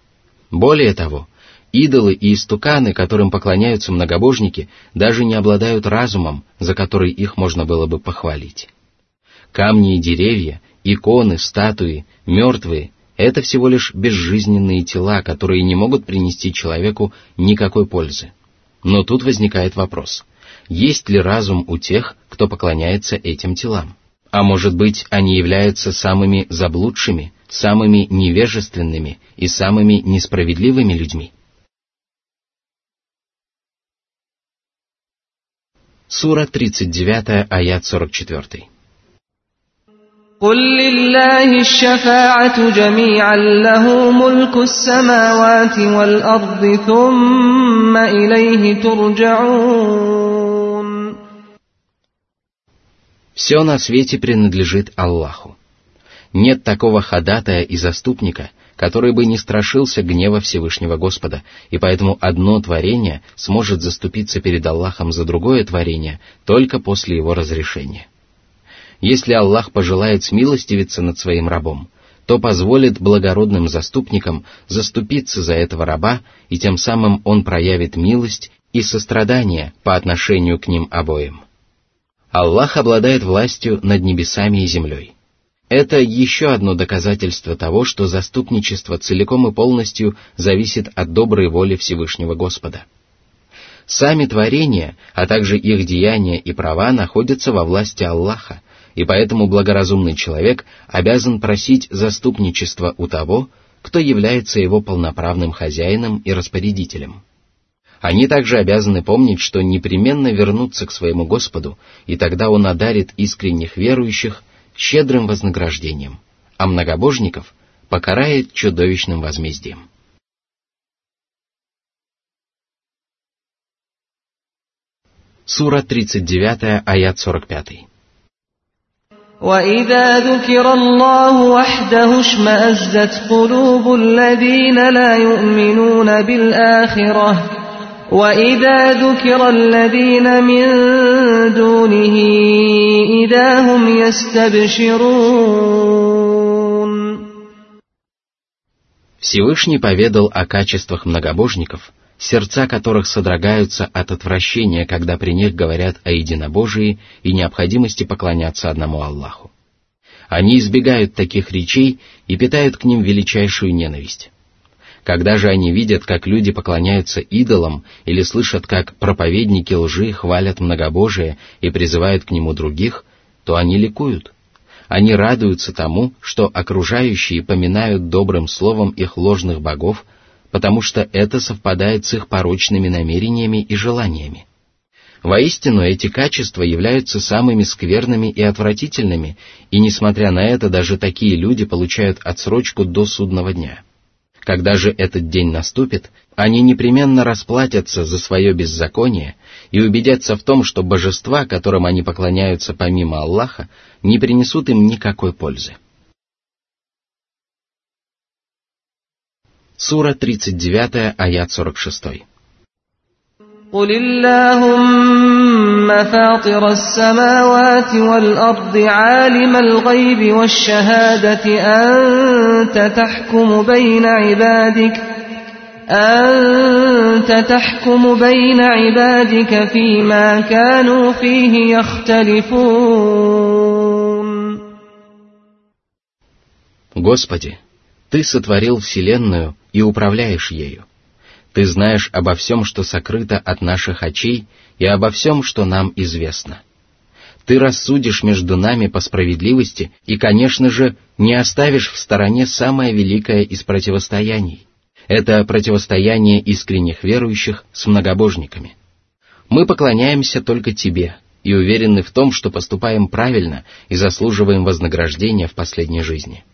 Более 0.50 0.94
того, 0.94 1.28
идолы 1.74 2.14
и 2.14 2.34
истуканы, 2.34 2.94
которым 2.94 3.32
поклоняются 3.32 3.92
многобожники, 3.92 4.70
даже 4.94 5.26
не 5.26 5.34
обладают 5.34 5.88
разумом, 5.88 6.46
за 6.60 6.74
который 6.74 7.12
их 7.12 7.36
можно 7.36 7.66
было 7.66 7.86
бы 7.86 8.00
похвалить. 8.00 8.70
Камни 9.52 9.98
и 9.98 10.02
деревья, 10.02 10.62
иконы, 10.84 11.38
статуи, 11.38 12.06
мертвые— 12.26 12.92
это 13.18 13.42
всего 13.42 13.68
лишь 13.68 13.94
безжизненные 13.94 14.84
тела, 14.84 15.22
которые 15.22 15.64
не 15.64 15.76
могут 15.76 16.06
принести 16.06 16.54
человеку 16.54 17.14
никакой 17.38 17.86
пользы. 17.86 18.32
Но 18.84 19.04
тут 19.04 19.24
возникает 19.24 19.76
вопрос, 19.76 20.26
есть 20.68 21.10
ли 21.10 21.20
разум 21.20 21.64
у 21.68 21.78
тех, 21.78 22.18
кто 22.30 22.48
поклоняется 22.48 23.16
этим 23.16 23.56
телам? 23.56 23.96
А 24.32 24.42
может 24.44 24.76
быть, 24.76 25.06
они 25.10 25.38
являются 25.38 25.92
самыми 25.92 26.48
заблудшими, 26.50 27.34
самыми 27.48 28.08
невежественными 28.10 29.20
и 29.38 29.48
самыми 29.48 30.02
несправедливыми 30.04 30.94
людьми? 30.94 31.32
Сура 36.08 36.46
39, 36.46 37.48
аят 37.50 37.86
44. 37.86 38.73
قل 40.43 40.57
لله 40.57 41.61
الشفاعة 41.61 42.71
جميعا 42.71 43.37
له 43.37 44.11
ملك 44.11 44.57
السماوات 44.57 45.79
والأرض 45.79 46.81
ثم 46.87 47.97
إليه 47.97 48.83
ترجعون 48.83 50.09
Все 53.35 53.63
на 53.63 53.79
свете 53.79 54.19
принадлежит 54.19 54.93
Аллаху. 54.97 55.57
Нет 56.33 56.65
такого 56.65 57.01
ходатая 57.01 57.63
и 57.63 57.77
заступника, 57.77 58.51
который 58.77 59.13
бы 59.13 59.27
не 59.27 59.39
страшился 59.39 60.03
гнева 60.03 60.41
Всевышнего 60.41 60.97
Господа, 60.97 61.43
и 61.71 61.79
поэтому 61.79 62.19
одно 62.21 62.61
творение 62.61 63.23
сможет 63.35 63.81
заступиться 63.81 64.41
перед 64.41 64.67
Аллахом 64.67 65.13
за 65.13 65.25
другое 65.25 65.65
творение 65.65 66.21
только 66.45 66.79
после 66.79 67.17
его 67.17 67.35
разрешения. 67.35 68.07
Если 69.04 69.34
Аллах 69.34 69.74
пожелает 69.74 70.24
смилостивиться 70.24 71.02
над 71.02 71.20
своим 71.20 71.50
рабом, 71.50 71.90
то 72.26 72.40
позволит 72.40 73.02
благородным 73.02 73.68
заступникам 73.68 74.46
заступиться 74.70 75.44
за 75.44 75.56
этого 75.56 75.86
раба, 75.86 76.22
и 76.48 76.58
тем 76.58 76.78
самым 76.78 77.20
он 77.26 77.44
проявит 77.44 77.98
милость 77.98 78.50
и 78.72 78.82
сострадание 78.82 79.74
по 79.84 79.98
отношению 79.98 80.58
к 80.58 80.70
ним 80.70 80.88
обоим. 80.90 81.42
Аллах 82.32 82.78
обладает 82.78 83.24
властью 83.24 83.82
над 83.84 84.02
небесами 84.04 84.64
и 84.64 84.68
землей. 84.68 85.16
Это 85.68 86.00
еще 86.00 86.54
одно 86.54 86.74
доказательство 86.74 87.58
того, 87.58 87.84
что 87.84 88.08
заступничество 88.08 88.98
целиком 88.98 89.46
и 89.50 89.52
полностью 89.52 90.16
зависит 90.38 90.88
от 90.96 91.12
доброй 91.12 91.50
воли 91.50 91.76
Всевышнего 91.76 92.36
Господа. 92.36 92.86
Сами 93.86 94.28
творения, 94.28 94.96
а 95.14 95.28
также 95.28 95.58
их 95.58 95.86
деяния 95.86 96.40
и 96.40 96.54
права 96.54 96.94
находятся 96.94 97.52
во 97.52 97.66
власти 97.66 98.06
Аллаха, 98.06 98.62
и 98.96 99.04
поэтому 99.04 99.48
благоразумный 99.48 100.16
человек 100.16 100.66
обязан 100.88 101.40
просить 101.40 101.88
заступничества 101.90 102.94
у 102.98 103.08
того, 103.08 103.50
кто 103.82 104.00
является 104.00 104.60
его 104.60 104.82
полноправным 104.82 105.52
хозяином 105.52 106.20
и 106.20 106.32
распорядителем. 106.32 107.24
Они 108.00 108.28
также 108.28 108.58
обязаны 108.58 109.02
помнить, 109.02 109.40
что 109.40 109.62
непременно 109.62 110.32
вернутся 110.32 110.86
к 110.86 110.92
своему 110.92 111.26
Господу, 111.26 111.78
и 112.06 112.18
тогда 112.18 112.50
Он 112.50 112.68
одарит 112.68 113.12
искренних 113.18 113.78
верующих 113.78 114.44
щедрым 114.76 115.28
вознаграждением, 115.28 116.20
а 116.58 116.68
многобожников 116.68 117.54
покарает 117.90 118.54
чудовищным 118.54 119.22
возмездием. 119.22 119.90
Сура 125.46 125.82
39, 125.82 126.84
аят 126.86 127.20
45. 127.20 127.93
وإذا 129.43 130.19
ذكر 130.19 130.73
الله 130.73 131.43
وحده 131.43 132.21
اشمأزت 132.21 133.31
قلوب 133.31 133.95
الذين 133.95 134.89
لا 134.89 135.17
يؤمنون 135.17 136.23
بالآخرة 136.23 137.51
وإذا 138.13 138.93
ذكر 138.93 139.49
الذين 139.49 140.45
من 140.45 140.67
دونه 141.55 142.17
إذا 143.25 143.61
هم 143.61 143.97
يستبشرون 143.97 145.39
Всевышний 149.21 149.79
поведал 149.79 150.31
о 150.33 150.47
качествах 150.47 151.05
многобожников – 151.07 151.99
сердца 152.24 152.68
которых 152.68 153.06
содрогаются 153.06 153.86
от 153.86 154.12
отвращения, 154.12 154.86
когда 154.86 155.18
при 155.18 155.34
них 155.34 155.56
говорят 155.56 155.98
о 156.04 156.12
единобожии 156.12 157.00
и 157.22 157.34
необходимости 157.34 158.06
поклоняться 158.06 158.70
одному 158.70 159.02
Аллаху. 159.02 159.52
Они 160.30 160.58
избегают 160.58 161.14
таких 161.14 161.52
речей 161.52 162.00
и 162.28 162.38
питают 162.38 162.78
к 162.78 162.86
ним 162.86 163.02
величайшую 163.02 163.76
ненависть. 163.76 164.32
Когда 165.04 165.38
же 165.38 165.50
они 165.50 165.74
видят, 165.74 166.06
как 166.06 166.26
люди 166.26 166.54
поклоняются 166.54 167.20
идолам 167.20 167.84
или 168.06 168.22
слышат, 168.22 168.66
как 168.66 168.96
проповедники 168.96 169.74
лжи 169.74 170.14
хвалят 170.14 170.62
многобожие 170.62 171.38
и 171.60 171.70
призывают 171.70 172.24
к 172.24 172.32
нему 172.32 172.54
других, 172.54 173.04
то 173.44 173.58
они 173.58 173.78
ликуют. 173.78 174.32
Они 174.88 175.14
радуются 175.14 175.74
тому, 175.74 176.14
что 176.22 176.50
окружающие 176.54 177.44
поминают 177.44 178.08
добрым 178.08 178.48
словом 178.48 178.92
их 178.92 179.18
ложных 179.18 179.62
богов 179.62 180.06
потому 180.54 180.82
что 180.82 181.10
это 181.14 181.40
совпадает 181.40 182.06
с 182.06 182.14
их 182.14 182.28
порочными 182.28 182.88
намерениями 182.88 183.64
и 183.64 183.76
желаниями. 183.76 184.46
Воистину, 185.24 185.82
эти 185.82 186.10
качества 186.10 186.62
являются 186.62 187.20
самыми 187.20 187.64
скверными 187.64 188.30
и 188.30 188.44
отвратительными, 188.44 189.36
и 189.72 189.80
несмотря 189.80 190.30
на 190.30 190.46
это, 190.46 190.70
даже 190.70 191.00
такие 191.00 191.36
люди 191.36 191.66
получают 191.66 192.20
отсрочку 192.24 192.86
до 192.86 193.08
судного 193.08 193.52
дня. 193.52 193.82
Когда 194.42 194.76
же 194.76 194.94
этот 194.96 195.28
день 195.30 195.50
наступит, 195.50 196.12
они 196.36 196.62
непременно 196.62 197.24
расплатятся 197.24 198.06
за 198.06 198.20
свое 198.20 198.54
беззаконие, 198.54 199.36
и 199.72 199.82
убедятся 199.82 200.36
в 200.36 200.44
том, 200.44 200.64
что 200.64 200.84
божества, 200.84 201.48
которым 201.48 201.88
они 201.88 202.04
поклоняются 202.04 202.76
помимо 202.76 203.22
Аллаха, 203.22 203.70
не 204.04 204.20
принесут 204.20 204.70
им 204.70 204.86
никакой 204.86 205.34
пользы. 205.34 205.74
Сура 209.83 210.15
39, 210.15 211.15
аят 211.19 211.51
46. 211.51 212.29
قل 213.73 213.91
اللهم 213.91 215.89
فاطر 215.89 216.69
السماوات 216.69 217.95
والأرض 217.95 218.77
عالم 218.77 219.57
الغيب 219.57 220.35
والشهادة 220.37 221.45
أنت 221.61 222.93
تحكم 222.97 223.63
بين 223.63 224.07
عبادك 224.07 225.03
أنت 225.91 227.33
تحكم 227.49 228.21
بين 228.21 228.61
عبادك 228.61 229.69
فيما 229.73 230.41
كانوا 230.41 231.13
فيه 231.13 231.77
يختلفون 231.79 233.19
Господи, 236.95 237.59
Ты 238.11 238.25
сотворил 238.25 238.79
Вселенную 238.81 239.55
и 239.74 239.82
управляешь 239.82 240.52
ею. 240.52 240.86
Ты 241.52 241.66
знаешь 241.66 242.10
обо 242.14 242.36
всем, 242.36 242.64
что 242.64 242.84
сокрыто 242.84 243.38
от 243.38 243.62
наших 243.62 244.02
очей, 244.02 244.48
и 244.80 244.86
обо 244.86 245.12
всем, 245.12 245.44
что 245.44 245.66
нам 245.66 245.92
известно. 245.96 246.62
Ты 247.46 247.60
рассудишь 247.60 248.24
между 248.24 248.56
нами 248.56 248.88
по 248.88 249.02
справедливости 249.02 249.92
и, 250.06 250.18
конечно 250.18 250.70
же, 250.70 250.96
не 251.18 251.34
оставишь 251.34 251.92
в 251.92 251.98
стороне 251.98 252.46
самое 252.46 252.94
великое 252.94 253.42
из 253.44 253.64
противостояний. 253.64 254.66
Это 255.08 255.44
противостояние 255.44 256.40
искренних 256.40 257.04
верующих 257.04 257.66
с 257.74 257.86
многобожниками. 257.86 258.76
Мы 259.50 259.66
поклоняемся 259.66 260.42
только 260.42 260.74
Тебе 260.74 261.18
и 261.44 261.54
уверены 261.54 262.02
в 262.02 262.12
том, 262.12 262.32
что 262.32 262.50
поступаем 262.50 263.10
правильно 263.10 263.66
и 263.90 263.96
заслуживаем 263.96 264.64
вознаграждения 264.64 265.48
в 265.48 265.54
последней 265.54 266.02
жизни. 266.02 266.46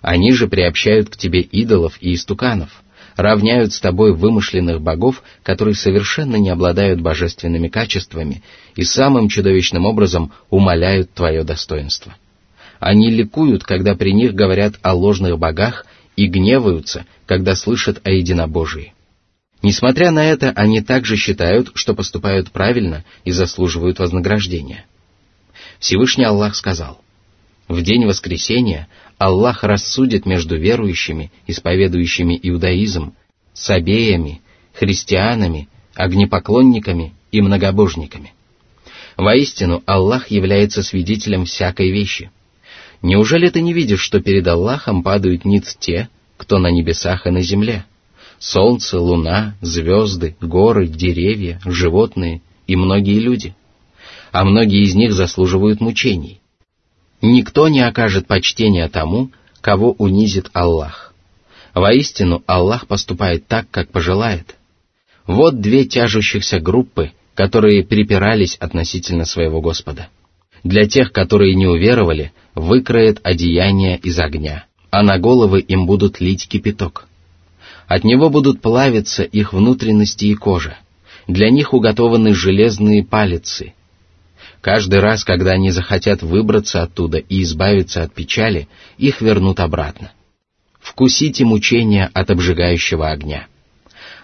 Они 0.00 0.32
же 0.32 0.48
приобщают 0.48 1.10
к 1.10 1.16
Тебе 1.16 1.40
идолов 1.40 1.98
и 2.00 2.14
истуканов– 2.14 2.70
равняют 3.18 3.72
с 3.72 3.80
тобой 3.80 4.14
вымышленных 4.14 4.80
богов, 4.80 5.24
которые 5.42 5.74
совершенно 5.74 6.36
не 6.36 6.50
обладают 6.50 7.00
божественными 7.00 7.66
качествами 7.66 8.44
и 8.76 8.84
самым 8.84 9.28
чудовищным 9.28 9.86
образом 9.86 10.32
умаляют 10.50 11.12
твое 11.12 11.42
достоинство. 11.42 12.14
Они 12.78 13.10
ликуют, 13.10 13.64
когда 13.64 13.96
при 13.96 14.12
них 14.12 14.34
говорят 14.34 14.74
о 14.82 14.94
ложных 14.94 15.36
богах 15.36 15.84
и 16.14 16.26
гневаются, 16.26 17.06
когда 17.26 17.56
слышат 17.56 18.00
о 18.04 18.10
единобожии. 18.10 18.94
Несмотря 19.62 20.12
на 20.12 20.24
это, 20.24 20.50
они 20.50 20.80
также 20.80 21.16
считают, 21.16 21.72
что 21.74 21.94
поступают 21.94 22.52
правильно 22.52 23.04
и 23.24 23.32
заслуживают 23.32 23.98
вознаграждения. 23.98 24.86
Всевышний 25.80 26.22
Аллах 26.22 26.54
сказал, 26.54 27.00
«В 27.68 27.82
день 27.82 28.06
воскресения 28.06 28.88
Аллах 29.18 29.62
рассудит 29.62 30.24
между 30.24 30.56
верующими, 30.56 31.30
исповедующими 31.46 32.38
иудаизм, 32.42 33.14
сабеями, 33.52 34.40
христианами, 34.72 35.68
огнепоклонниками 35.94 37.14
и 37.32 37.42
многобожниками. 37.42 38.32
Воистину, 39.16 39.82
Аллах 39.84 40.30
является 40.30 40.82
свидетелем 40.82 41.44
всякой 41.44 41.90
вещи. 41.90 42.30
Неужели 43.02 43.48
ты 43.48 43.60
не 43.60 43.72
видишь, 43.72 44.00
что 44.00 44.20
перед 44.20 44.46
Аллахом 44.46 45.02
падают 45.02 45.44
ниц 45.44 45.76
те, 45.78 46.08
кто 46.36 46.58
на 46.58 46.70
небесах 46.70 47.26
и 47.26 47.30
на 47.30 47.42
земле? 47.42 47.84
Солнце, 48.38 49.00
луна, 49.00 49.56
звезды, 49.60 50.36
горы, 50.40 50.86
деревья, 50.86 51.60
животные 51.64 52.40
и 52.68 52.76
многие 52.76 53.18
люди. 53.18 53.54
А 54.30 54.44
многие 54.44 54.84
из 54.84 54.94
них 54.94 55.12
заслуживают 55.12 55.80
мучений. 55.80 56.40
Никто 57.20 57.68
не 57.68 57.80
окажет 57.80 58.26
почтения 58.26 58.88
тому, 58.88 59.30
кого 59.60 59.92
унизит 59.92 60.50
Аллах. 60.52 61.14
Воистину, 61.74 62.42
Аллах 62.46 62.86
поступает 62.86 63.46
так, 63.46 63.66
как 63.70 63.90
пожелает. 63.90 64.56
Вот 65.26 65.60
две 65.60 65.84
тяжущихся 65.84 66.60
группы, 66.60 67.12
которые 67.34 67.84
припирались 67.84 68.56
относительно 68.56 69.24
своего 69.24 69.60
Господа. 69.60 70.08
Для 70.64 70.88
тех, 70.88 71.12
которые 71.12 71.54
не 71.54 71.66
уверовали, 71.66 72.32
выкроет 72.54 73.20
одеяние 73.22 73.98
из 73.98 74.18
огня, 74.18 74.64
а 74.90 75.02
на 75.02 75.18
головы 75.18 75.60
им 75.60 75.86
будут 75.86 76.20
лить 76.20 76.48
кипяток. 76.48 77.06
От 77.86 78.04
него 78.04 78.30
будут 78.30 78.60
плавиться 78.60 79.22
их 79.22 79.52
внутренности 79.52 80.26
и 80.26 80.34
кожа. 80.34 80.78
Для 81.26 81.50
них 81.50 81.74
уготованы 81.74 82.34
железные 82.34 83.04
палицы, 83.04 83.74
Каждый 84.68 85.00
раз, 85.00 85.24
когда 85.24 85.52
они 85.52 85.70
захотят 85.70 86.20
выбраться 86.22 86.82
оттуда 86.82 87.16
и 87.16 87.42
избавиться 87.42 88.02
от 88.02 88.12
печали, 88.12 88.68
их 88.98 89.22
вернут 89.22 89.60
обратно. 89.60 90.12
Вкусите 90.78 91.46
мучения 91.46 92.10
от 92.12 92.28
обжигающего 92.30 93.08
огня. 93.08 93.46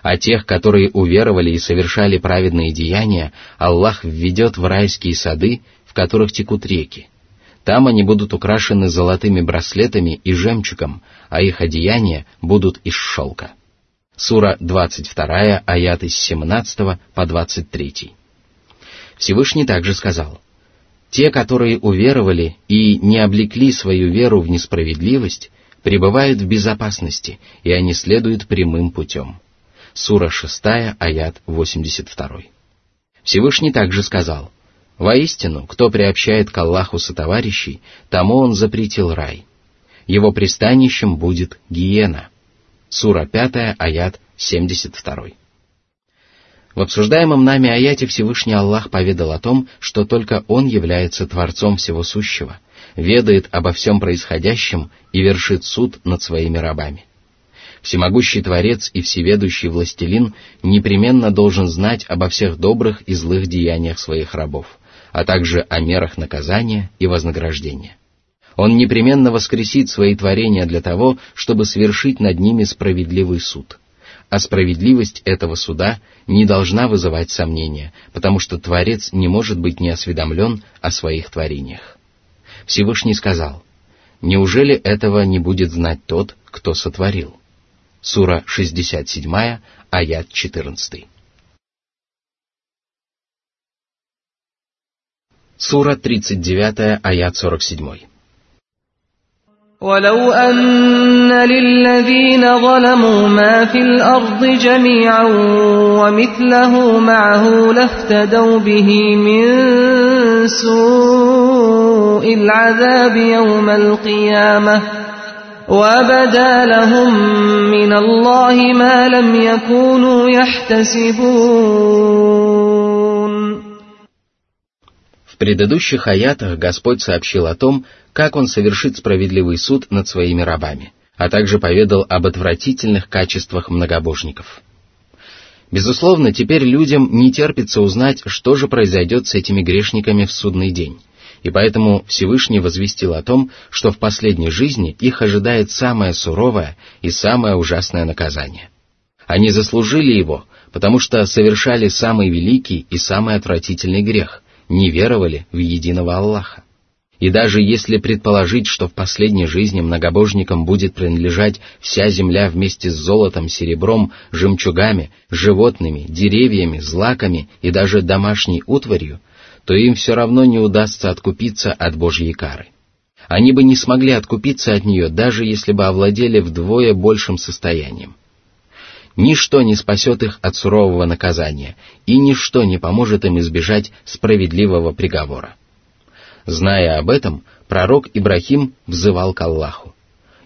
А 0.03 0.19
тех, 0.19 0.45
которые 0.45 0.91
уверовали 0.91 1.53
и 1.53 1.59
совершали 1.59 2.19
праведные 2.19 2.73
деяния, 2.73 3.33
Аллах 3.57 4.05
введет 4.05 4.59
в 4.59 4.67
райские 4.67 5.15
сады, 5.15 5.63
в 5.87 5.95
которых 5.95 6.31
текут 6.31 6.67
реки. 6.67 7.09
Там 7.65 7.87
они 7.87 8.03
будут 8.03 8.35
украшены 8.35 8.91
золотыми 8.91 9.41
браслетами 9.41 10.21
и 10.25 10.35
жемчугом, 10.35 11.03
а 11.31 11.41
их 11.41 11.63
одеяния 11.63 12.27
будут 12.43 12.83
из 12.85 12.93
шелка. 12.93 13.53
Сура 14.15 14.59
22, 14.61 15.63
аяты 15.65 16.11
с 16.11 16.17
17 16.17 16.99
по 17.15 17.25
23. 17.25 18.13
Всевышний 19.25 19.65
также 19.65 19.95
сказал, 19.95 20.39
«Те, 21.09 21.31
которые 21.31 21.79
уверовали 21.79 22.59
и 22.69 22.99
не 22.99 23.17
облекли 23.17 23.73
свою 23.73 24.13
веру 24.13 24.43
в 24.43 24.51
несправедливость, 24.51 25.51
пребывают 25.83 26.43
в 26.43 26.47
безопасности, 26.47 27.39
и 27.63 27.73
они 27.73 27.95
следуют 27.95 28.47
прямым 28.47 28.91
путем». 28.91 29.41
Сура 29.95 30.29
6, 30.29 30.63
аят 30.99 31.41
82. 31.47 32.43
Всевышний 33.23 33.73
также 33.73 34.03
сказал, 34.03 34.53
«Воистину, 34.99 35.67
кто 35.67 35.89
приобщает 35.89 36.51
к 36.51 36.59
Аллаху 36.59 36.99
сотоварищей, 36.99 37.81
тому 38.11 38.37
он 38.37 38.53
запретил 38.53 39.15
рай. 39.15 39.47
Его 40.07 40.33
пристанищем 40.33 41.17
будет 41.17 41.59
гиена». 41.71 42.29
Сура 42.91 43.25
5, 43.25 43.77
аят 43.79 44.21
72. 44.37 45.29
В 46.75 46.81
обсуждаемом 46.81 47.45
нами 47.45 47.71
аяте 47.71 48.07
Всевышний 48.07 48.53
Аллах 48.53 48.91
поведал 48.91 49.31
о 49.31 49.39
том, 49.39 49.69
что 49.79 50.05
только 50.05 50.45
Он 50.49 50.67
является 50.67 51.27
Творцом 51.27 51.77
всего 51.77 52.03
сущего, 52.03 52.59
ведает 52.97 53.49
обо 53.53 53.73
всем 53.73 54.01
происходящем 54.01 54.91
и 55.13 55.23
вершит 55.23 55.65
суд 55.65 56.05
над 56.05 56.23
своими 56.23 56.59
рабами. 56.59 57.05
Всемогущий 57.81 58.43
Творец 58.43 58.91
и 58.93 59.03
Всеведущий 59.03 59.69
Властелин 59.69 60.35
непременно 60.63 61.31
должен 61.31 61.69
знать 61.69 62.07
обо 62.09 62.29
всех 62.29 62.59
добрых 62.59 63.03
и 63.03 63.15
злых 63.15 63.47
деяниях 63.47 63.99
своих 63.99 64.35
рабов, 64.35 64.67
а 65.13 65.25
также 65.25 65.61
о 65.69 65.81
мерах 65.81 66.17
наказания 66.17 66.91
и 66.99 67.07
вознаграждения. 67.07 67.97
Он 68.57 68.77
непременно 68.77 69.31
воскресит 69.31 69.91
свои 69.91 70.17
творения 70.17 70.65
для 70.65 70.81
того, 70.81 71.19
чтобы 71.35 71.67
свершить 71.67 72.21
над 72.21 72.41
ними 72.41 72.65
справедливый 72.65 73.39
суд– 73.39 73.79
а 74.35 74.41
справедливость 74.41 75.23
этого 75.25 75.55
суда 75.55 76.01
не 76.27 76.45
должна 76.45 76.89
вызывать 76.89 77.31
сомнения, 77.31 77.93
потому 78.13 78.41
что 78.41 78.59
Творец 78.59 79.13
не 79.13 79.29
может 79.29 79.61
быть 79.61 79.79
неосведомлен 79.79 80.65
о 80.81 80.91
своих 80.91 81.31
творениях. 81.31 81.97
Всевышний 82.67 83.15
сказал, 83.15 83.63
«Неужели 84.21 84.75
этого 84.75 85.23
не 85.23 85.39
будет 85.39 85.71
знать 85.71 86.01
тот, 86.07 86.35
кто 86.47 86.75
сотворил?» 86.75 87.37
Сура 88.01 88.43
67, 88.45 89.61
аят 89.91 90.29
14. 90.29 91.07
Сура 95.57 95.95
39, 95.95 96.99
аят 97.05 97.37
47. 97.37 98.14
ولو 99.85 100.33
أن 100.33 101.33
للذين 101.33 102.59
ظلموا 102.59 103.29
ما 103.29 103.65
في 103.65 103.79
الأرض 103.79 104.45
جميعا 104.45 105.23
ومثله 106.01 106.99
معه 106.99 107.73
لافتدوا 107.73 108.59
به 108.59 109.17
من 109.17 109.45
سوء 110.47 112.35
العذاب 112.35 113.17
يوم 113.17 113.71
القيامة 113.71 114.83
وبدا 115.69 116.65
لهم 116.67 117.15
من 117.71 117.93
الله 117.93 118.73
ما 118.75 119.09
لم 119.09 119.35
يكونوا 119.35 120.31
يحتسبون 120.31 121.85
В 125.35 125.37
предыдущих 125.37 126.07
аятах 126.07 126.61
Господь 126.61 127.03
сообщил 127.03 127.47
о 127.47 127.57
том, 127.57 127.87
как 128.13 128.37
Он 128.37 128.47
совершит 128.47 128.97
справедливый 128.99 129.59
суд 129.59 129.91
над 129.91 130.07
своими 130.07 130.43
рабами, 130.43 130.93
а 131.17 131.29
также 131.29 131.59
поведал 131.59 132.07
об 132.09 132.29
отвратительных 132.29 133.09
качествах 133.09 133.69
многобожников. 133.69 134.63
Безусловно, 135.73 136.33
теперь 136.33 136.63
людям 136.63 137.09
не 137.11 137.33
терпится 137.33 137.81
узнать, 137.81 138.23
что 138.27 138.55
же 138.55 138.69
произойдет 138.69 139.27
с 139.27 139.35
этими 139.35 139.61
грешниками 139.61 140.25
в 140.25 140.31
судный 140.31 140.71
день. 140.71 141.01
И 141.43 141.51
поэтому 141.51 142.05
Всевышний 142.07 142.61
возвестил 142.61 143.13
о 143.15 143.25
том, 143.25 143.51
что 143.71 143.91
в 143.91 143.99
последней 143.99 144.51
жизни 144.51 144.97
их 145.01 145.21
ожидает 145.21 145.73
самое 145.73 146.15
суровое 146.15 146.77
и 147.03 147.11
самое 147.11 147.57
ужасное 147.57 148.05
наказание. 148.05 148.71
Они 149.27 149.51
заслужили 149.51 150.13
его, 150.13 150.45
потому 150.71 151.01
что 151.01 151.27
совершали 151.27 151.89
самый 151.89 152.31
великий 152.31 152.87
и 152.89 152.99
самый 152.99 153.35
отвратительный 153.35 154.03
грех, 154.03 154.44
не 154.69 154.91
веровали 154.91 155.47
в 155.53 155.59
единого 155.59 156.17
Аллаха. 156.17 156.65
И 157.21 157.31
даже 157.31 157.63
если 157.63 157.97
предположить, 157.99 158.67
что 158.67 158.89
в 158.89 158.93
последней 158.93 159.47
жизни 159.47 159.81
многобожникам 159.81 160.65
будет 160.65 160.95
принадлежать 160.95 161.61
вся 161.81 162.09
земля 162.09 162.51
вместе 162.51 162.91
с 162.91 162.95
золотом, 162.95 163.49
серебром, 163.49 164.13
жемчугами, 164.33 165.11
животными, 165.31 166.05
деревьями, 166.09 166.81
злаками 166.81 167.49
и 167.63 167.71
даже 167.71 168.03
домашней 168.03 168.63
утварью, 168.67 169.21
то 169.65 169.75
им 169.75 169.95
все 169.95 170.15
равно 170.15 170.45
не 170.45 170.59
удастся 170.59 171.11
откупиться 171.11 171.73
от 171.73 171.97
Божьей 171.97 172.33
кары. 172.33 172.67
Они 173.29 173.53
бы 173.53 173.63
не 173.63 173.77
смогли 173.77 174.11
откупиться 174.11 174.73
от 174.73 174.85
нее, 174.85 175.09
даже 175.09 175.47
если 175.47 175.73
бы 175.73 175.87
овладели 175.87 176.41
вдвое 176.41 176.93
большим 176.93 177.39
состоянием. 177.39 178.17
Ничто 179.17 179.63
не 179.63 179.77
спасет 179.77 180.23
их 180.23 180.39
от 180.43 180.57
сурового 180.57 181.05
наказания, 181.05 181.77
и 182.05 182.19
ничто 182.19 182.65
не 182.65 182.79
поможет 182.79 183.25
им 183.25 183.39
избежать 183.39 183.93
справедливого 184.05 184.93
приговора. 184.93 185.55
Зная 186.47 186.99
об 186.99 187.11
этом, 187.11 187.45
пророк 187.69 188.09
Ибрахим 188.13 188.75
взывал 188.87 189.33
к 189.33 189.41
Аллаху. 189.41 189.95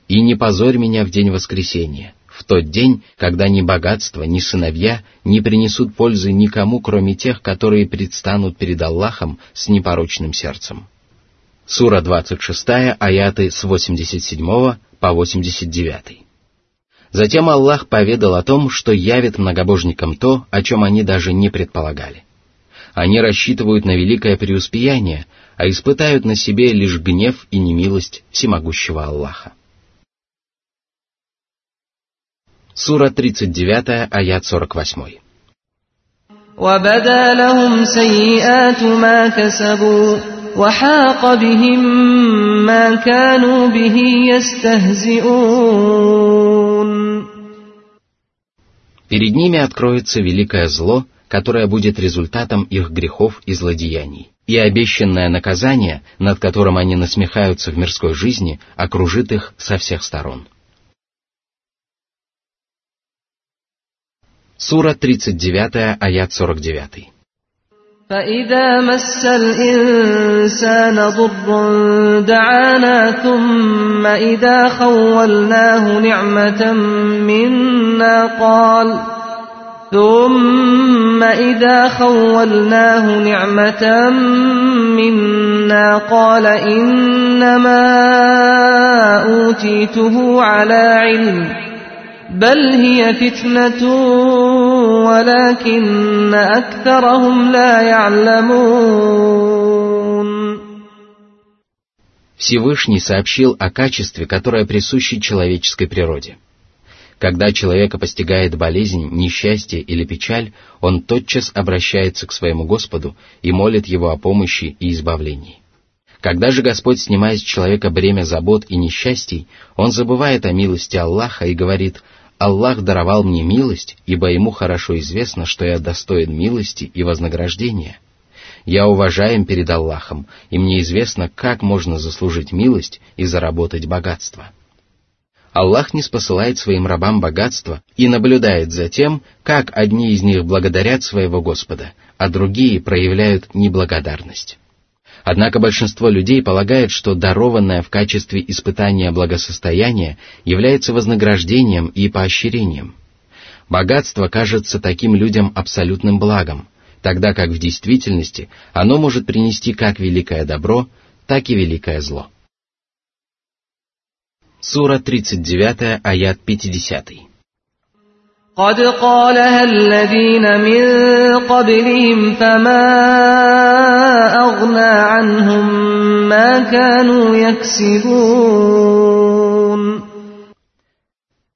«И 0.07 0.21
не 0.21 0.35
позорь 0.35 0.77
меня 0.77 1.05
в 1.05 1.11
день 1.11 1.31
воскресения, 1.31 2.15
в 2.27 2.45
тот 2.45 2.71
день, 2.71 3.03
когда 3.17 3.49
ни 3.49 3.63
богатство, 3.63 4.23
ни 4.23 4.39
сыновья 4.39 5.03
не 5.25 5.41
принесут 5.41 5.95
пользы 5.95 6.33
никому, 6.33 6.81
кроме 6.81 7.15
тех, 7.15 7.43
которые 7.43 7.87
предстанут 7.87 8.57
перед 8.59 8.81
Аллахом 8.83 9.39
с 9.55 9.69
непорочным 9.69 10.33
сердцем». 10.33 10.87
Сура 11.67 12.01
26, 12.01 12.97
аяты 12.99 13.51
с 13.51 13.65
87 13.65 14.77
по 15.01 15.13
89. 15.13 16.28
Затем 17.12 17.48
Аллах 17.48 17.88
поведал 17.88 18.34
о 18.36 18.44
том, 18.44 18.70
что 18.72 18.92
явит 18.92 19.38
многобожникам 19.38 20.16
то, 20.18 20.48
о 20.50 20.64
чем 20.64 20.84
они 20.84 21.04
даже 21.04 21.32
не 21.32 21.50
предполагали. 21.50 22.24
Они 22.94 23.22
рассчитывают 23.22 23.86
на 23.86 23.96
великое 23.96 24.36
преуспеяние, 24.36 25.28
а 25.56 25.68
испытают 25.68 26.26
на 26.26 26.36
себе 26.36 26.74
лишь 26.74 27.00
гнев 27.00 27.48
и 27.52 27.60
немилость 27.60 28.24
всемогущего 28.32 29.06
Аллаха. 29.06 29.54
Сура 32.74 33.12
39, 33.12 34.08
аят 34.12 34.46
48. 34.46 35.20
وبدا 36.58 37.34
لهم 37.34 37.86
سيئات 37.86 38.84
ما 38.84 39.28
كسبوا 39.28 40.18
وحاق 40.58 41.34
بهم 41.34 41.86
ما 42.66 42.96
كانوا 42.96 43.68
به 43.68 43.98
يستهزئون 44.36 45.64
Перед 49.10 49.36
ними 49.36 49.60
откроется 49.60 50.22
великое 50.22 50.68
зло, 50.68 51.06
которое 51.28 51.68
будет 51.68 52.00
результатом 52.00 52.64
их 52.64 52.90
грехов 52.90 53.42
и 53.46 53.54
злодеяний 53.54 54.34
и 54.48 54.58
обещанное 54.58 55.30
наказание, 55.30 56.04
над 56.20 56.40
которым 56.40 56.78
они 56.78 56.96
насмехаются 56.96 57.72
в 57.72 57.78
мирской 57.78 58.14
жизни, 58.14 58.60
окружит 58.76 59.32
их 59.32 59.54
со 59.58 59.78
всех 59.78 60.04
сторон. 60.04 60.48
Сура 64.58 64.94
39, 64.94 65.98
аят 66.00 66.32
49. 66.32 67.10
فإذا 68.11 68.81
مس 68.81 69.27
الإنسان 69.27 70.97
ضر 70.97 72.21
دعانا 72.21 73.11
ثم 73.11 74.07
إذا 74.07 74.69
خولناه 74.69 75.99
نعمة 75.99 76.73
منا 77.29 78.27
قال 78.41 78.95
ثم 79.93 81.23
إذا 81.23 81.89
خولناه 81.89 83.19
نعمة 83.19 84.11
منا 84.97 85.99
قال 85.99 86.47
إنما 86.47 87.85
أوتيته 89.23 90.43
على 90.43 91.01
علم 91.03 91.49
بل 92.30 92.72
هي 92.74 93.14
فتنة 93.14 93.96
ولكن 95.06 96.34
أكثرهم 96.34 97.52
لا 97.52 97.82
يعلمون 97.82 99.44
Всевышний 102.38 103.00
сообщил 103.00 103.56
о 103.58 103.70
качестве, 103.72 104.26
которое 104.26 104.66
присуще 104.66 105.22
человеческой 105.22 105.88
природе – 105.88 106.44
когда 107.24 107.54
человека 107.54 107.98
постигает 107.98 108.58
болезнь, 108.58 109.08
несчастье 109.12 109.80
или 109.80 110.04
печаль, 110.04 110.52
он 110.82 111.04
тотчас 111.04 111.52
обращается 111.54 112.28
к 112.28 112.34
своему 112.34 112.66
Господу 112.66 113.16
и 113.42 113.54
молит 113.54 113.86
его 113.86 114.10
о 114.10 114.18
помощи 114.18 114.76
и 114.78 114.92
избавлении. 114.92 115.60
Когда 116.20 116.52
же 116.52 116.62
Господь 116.62 117.00
снимает 117.00 117.40
с 117.40 117.44
человека 117.44 117.90
бремя 117.92 118.24
забот 118.24 118.66
и 118.68 118.76
несчастий, 118.76 119.48
он 119.78 119.94
забывает 119.94 120.46
о 120.46 120.52
милости 120.52 120.98
Аллаха 120.98 121.46
и 121.46 121.54
говорит 121.54 122.04
«Аллах 122.39 122.83
даровал 122.83 123.25
мне 123.25 123.43
милость, 123.43 123.97
ибо 124.07 124.29
ему 124.29 124.51
хорошо 124.51 124.99
известно, 124.99 125.45
что 125.45 125.65
я 125.65 125.79
достоин 125.79 126.37
милости 126.37 126.91
и 126.95 127.03
вознаграждения». 127.03 127.99
Я 128.65 128.87
уважаем 128.87 129.47
перед 129.47 129.71
Аллахом, 129.71 130.27
и 130.51 130.59
мне 130.59 130.81
известно, 130.81 131.31
как 131.35 131.63
можно 131.63 131.99
заслужить 131.99 132.53
милость 132.53 133.01
и 133.17 133.25
заработать 133.25 133.87
богатство. 133.87 134.51
Аллах 135.53 135.95
не 135.95 136.03
спосылает 136.03 136.59
своим 136.59 136.87
рабам 136.87 137.21
богатство 137.21 137.83
и 137.97 138.09
наблюдает 138.09 138.71
за 138.71 138.91
тем, 138.91 139.23
как 139.43 139.71
одни 139.75 140.13
из 140.13 140.23
них 140.23 140.45
благодарят 140.45 141.03
своего 141.03 141.41
Господа, 141.41 141.95
а 142.19 142.29
другие 142.29 142.81
проявляют 142.81 143.55
неблагодарность. 143.55 144.59
Однако 145.24 145.60
большинство 145.60 146.10
людей 146.10 146.42
полагает, 146.42 146.92
что 146.92 147.16
дарованное 147.16 147.82
в 147.82 147.90
качестве 147.90 148.44
испытания 148.46 149.12
благосостояние 149.12 150.18
является 150.44 150.94
вознаграждением 150.94 151.88
и 151.88 152.10
поощрением. 152.10 152.96
Богатство 153.70 154.28
кажется 154.28 154.80
таким 154.80 155.16
людям 155.16 155.54
абсолютным 155.56 156.20
благом, 156.20 156.68
тогда 157.02 157.34
как 157.34 157.50
в 157.50 157.58
действительности 157.58 158.50
оно 158.74 158.98
может 158.98 159.26
принести 159.26 159.74
как 159.74 160.00
великое 160.00 160.46
добро, 160.46 160.88
так 161.26 161.50
и 161.50 161.56
великое 161.56 162.02
зло. 162.02 162.28
Сура 164.60 165.00
39, 165.00 166.02
аят 166.04 166.40
50. 166.40 167.10
قد 168.56 168.80
قالها 168.80 169.64
الذين 169.64 170.62
من 170.62 170.84
قبلهم 171.48 172.36
فما 172.36 173.57
أغنى 174.48 174.94
عنهم 175.14 175.66
ما 176.30 176.60
كانوا 176.72 177.36
يكسبون 177.36 178.84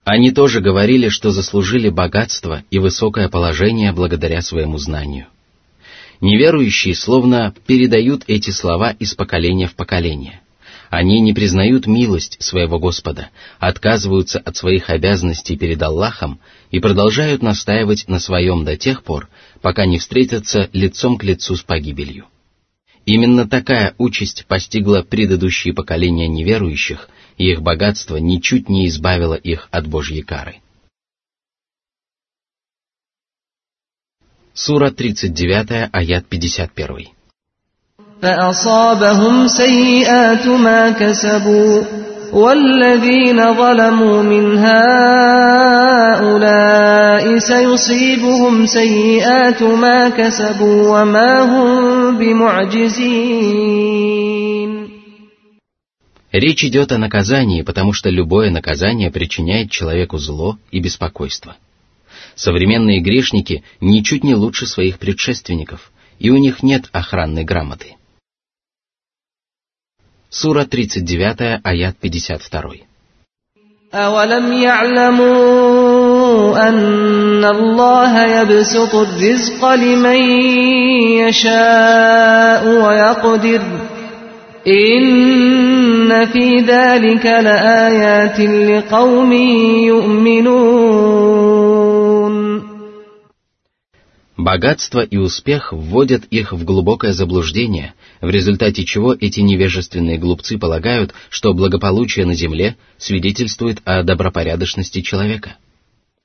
Они 0.10 0.32
тоже 0.32 0.62
говорили, 0.62 1.10
что 1.10 1.32
заслужили 1.32 1.90
богатство 1.90 2.64
и 2.72 2.80
высокое 2.80 3.28
положение 3.28 3.92
благодаря 3.92 4.42
своему 4.42 4.78
знанию. 4.78 5.28
Неверующие 6.22 6.96
словно 6.96 7.54
передают 7.66 8.24
эти 8.28 8.52
слова 8.52 8.92
из 8.92 9.14
поколения 9.16 9.68
в 9.68 9.76
поколение. 9.76 10.40
Они 10.90 11.20
не 11.20 11.34
признают 11.34 11.88
милость 11.88 12.42
своего 12.42 12.80
Господа, 12.80 13.30
отказываются 13.60 14.40
от 14.40 14.56
своих 14.56 14.90
обязанностей 14.90 15.58
перед 15.58 15.82
Аллахом 15.82 16.40
и 16.72 16.80
продолжают 16.80 17.44
настаивать 17.44 18.08
на 18.08 18.20
своем 18.20 18.64
до 18.64 18.78
тех 18.78 19.04
пор, 19.04 19.28
пока 19.62 19.86
не 19.86 20.00
встретятся 20.00 20.70
лицом 20.74 21.18
к 21.18 21.24
лицу 21.24 21.56
с 21.56 21.64
погибелью. 21.64 22.26
Именно 23.06 23.48
такая 23.48 23.96
участь 23.98 24.46
постигла 24.48 25.02
предыдущие 25.02 25.74
поколения 25.74 26.28
неверующих, 26.28 27.10
и 27.38 27.52
их 27.52 27.62
богатство 27.62 28.18
ничуть 28.18 28.68
не 28.70 28.88
избавило 28.88 29.36
их 29.36 29.70
от 29.72 29.88
Божьей 29.88 30.24
кары. 30.24 30.58
Сура 34.54 34.92
39, 34.92 35.90
аят 35.94 36.26
51. 36.26 37.08
فأصابهم 38.22 39.48
سيئات 39.48 40.48
ما 40.48 40.90
كسبوا 40.90 41.84
والذين 42.34 43.54
ظلموا 43.54 44.24
من 44.24 44.58
هؤلاء 44.58 46.18
سيصيبهم 47.40 48.66
سيئات 48.66 49.64
ما 49.64 50.10
كسبوا 50.10 51.02
وما 51.02 51.32
هم 51.42 52.18
بمعجزين 52.18 53.68
Речь 56.34 56.66
идет 56.66 56.92
о 56.92 56.98
наказании, 56.98 57.62
потому 57.62 57.94
что 57.94 58.10
любое 58.10 58.52
наказание 58.52 59.10
причиняет 59.10 59.72
человеку 59.72 60.18
зло 60.18 60.58
и 60.72 60.80
беспокойство. 60.80 61.56
Современные 62.36 63.00
грешники 63.00 63.64
ничуть 63.80 64.24
не 64.24 64.36
лучше 64.36 64.68
своих 64.68 65.00
предшественников, 65.00 65.92
и 66.20 66.30
у 66.30 66.38
них 66.38 66.62
нет 66.64 66.90
охранной 66.92 67.44
грамоты. 67.44 67.96
Сура 70.30 70.66
39, 70.66 71.62
аят 71.64 71.98
52. 71.98 72.88
أولم 73.94 74.54
يعلموا 74.54 75.61
أن 76.70 77.46
الله 77.46 78.42
يبسط 78.42 78.96
الرزق 78.96 79.66
لمن 79.74 80.22
يشاء 81.22 82.68
ويقدر 82.68 83.62
إن 84.68 86.26
في 86.26 86.60
ذلك 86.60 87.26
لآيات 87.26 88.40
لقوم 88.40 89.34
يؤمنون 89.92 91.08
Богатство 94.38 95.02
и 95.02 95.18
успех 95.18 95.74
вводят 95.74 96.26
их 96.26 96.54
в 96.54 96.64
глубокое 96.64 97.12
заблуждение, 97.12 97.96
в 98.22 98.30
результате 98.30 98.86
чего 98.86 99.14
эти 99.14 99.42
невежественные 99.42 100.18
глупцы 100.18 100.58
полагают, 100.60 101.14
что 101.30 101.54
благополучие 101.54 102.26
на 102.26 102.36
земле 102.36 102.78
свидетельствует 102.98 103.80
о 103.84 104.04
добропорядочности 104.04 105.02
человека. 105.02 105.58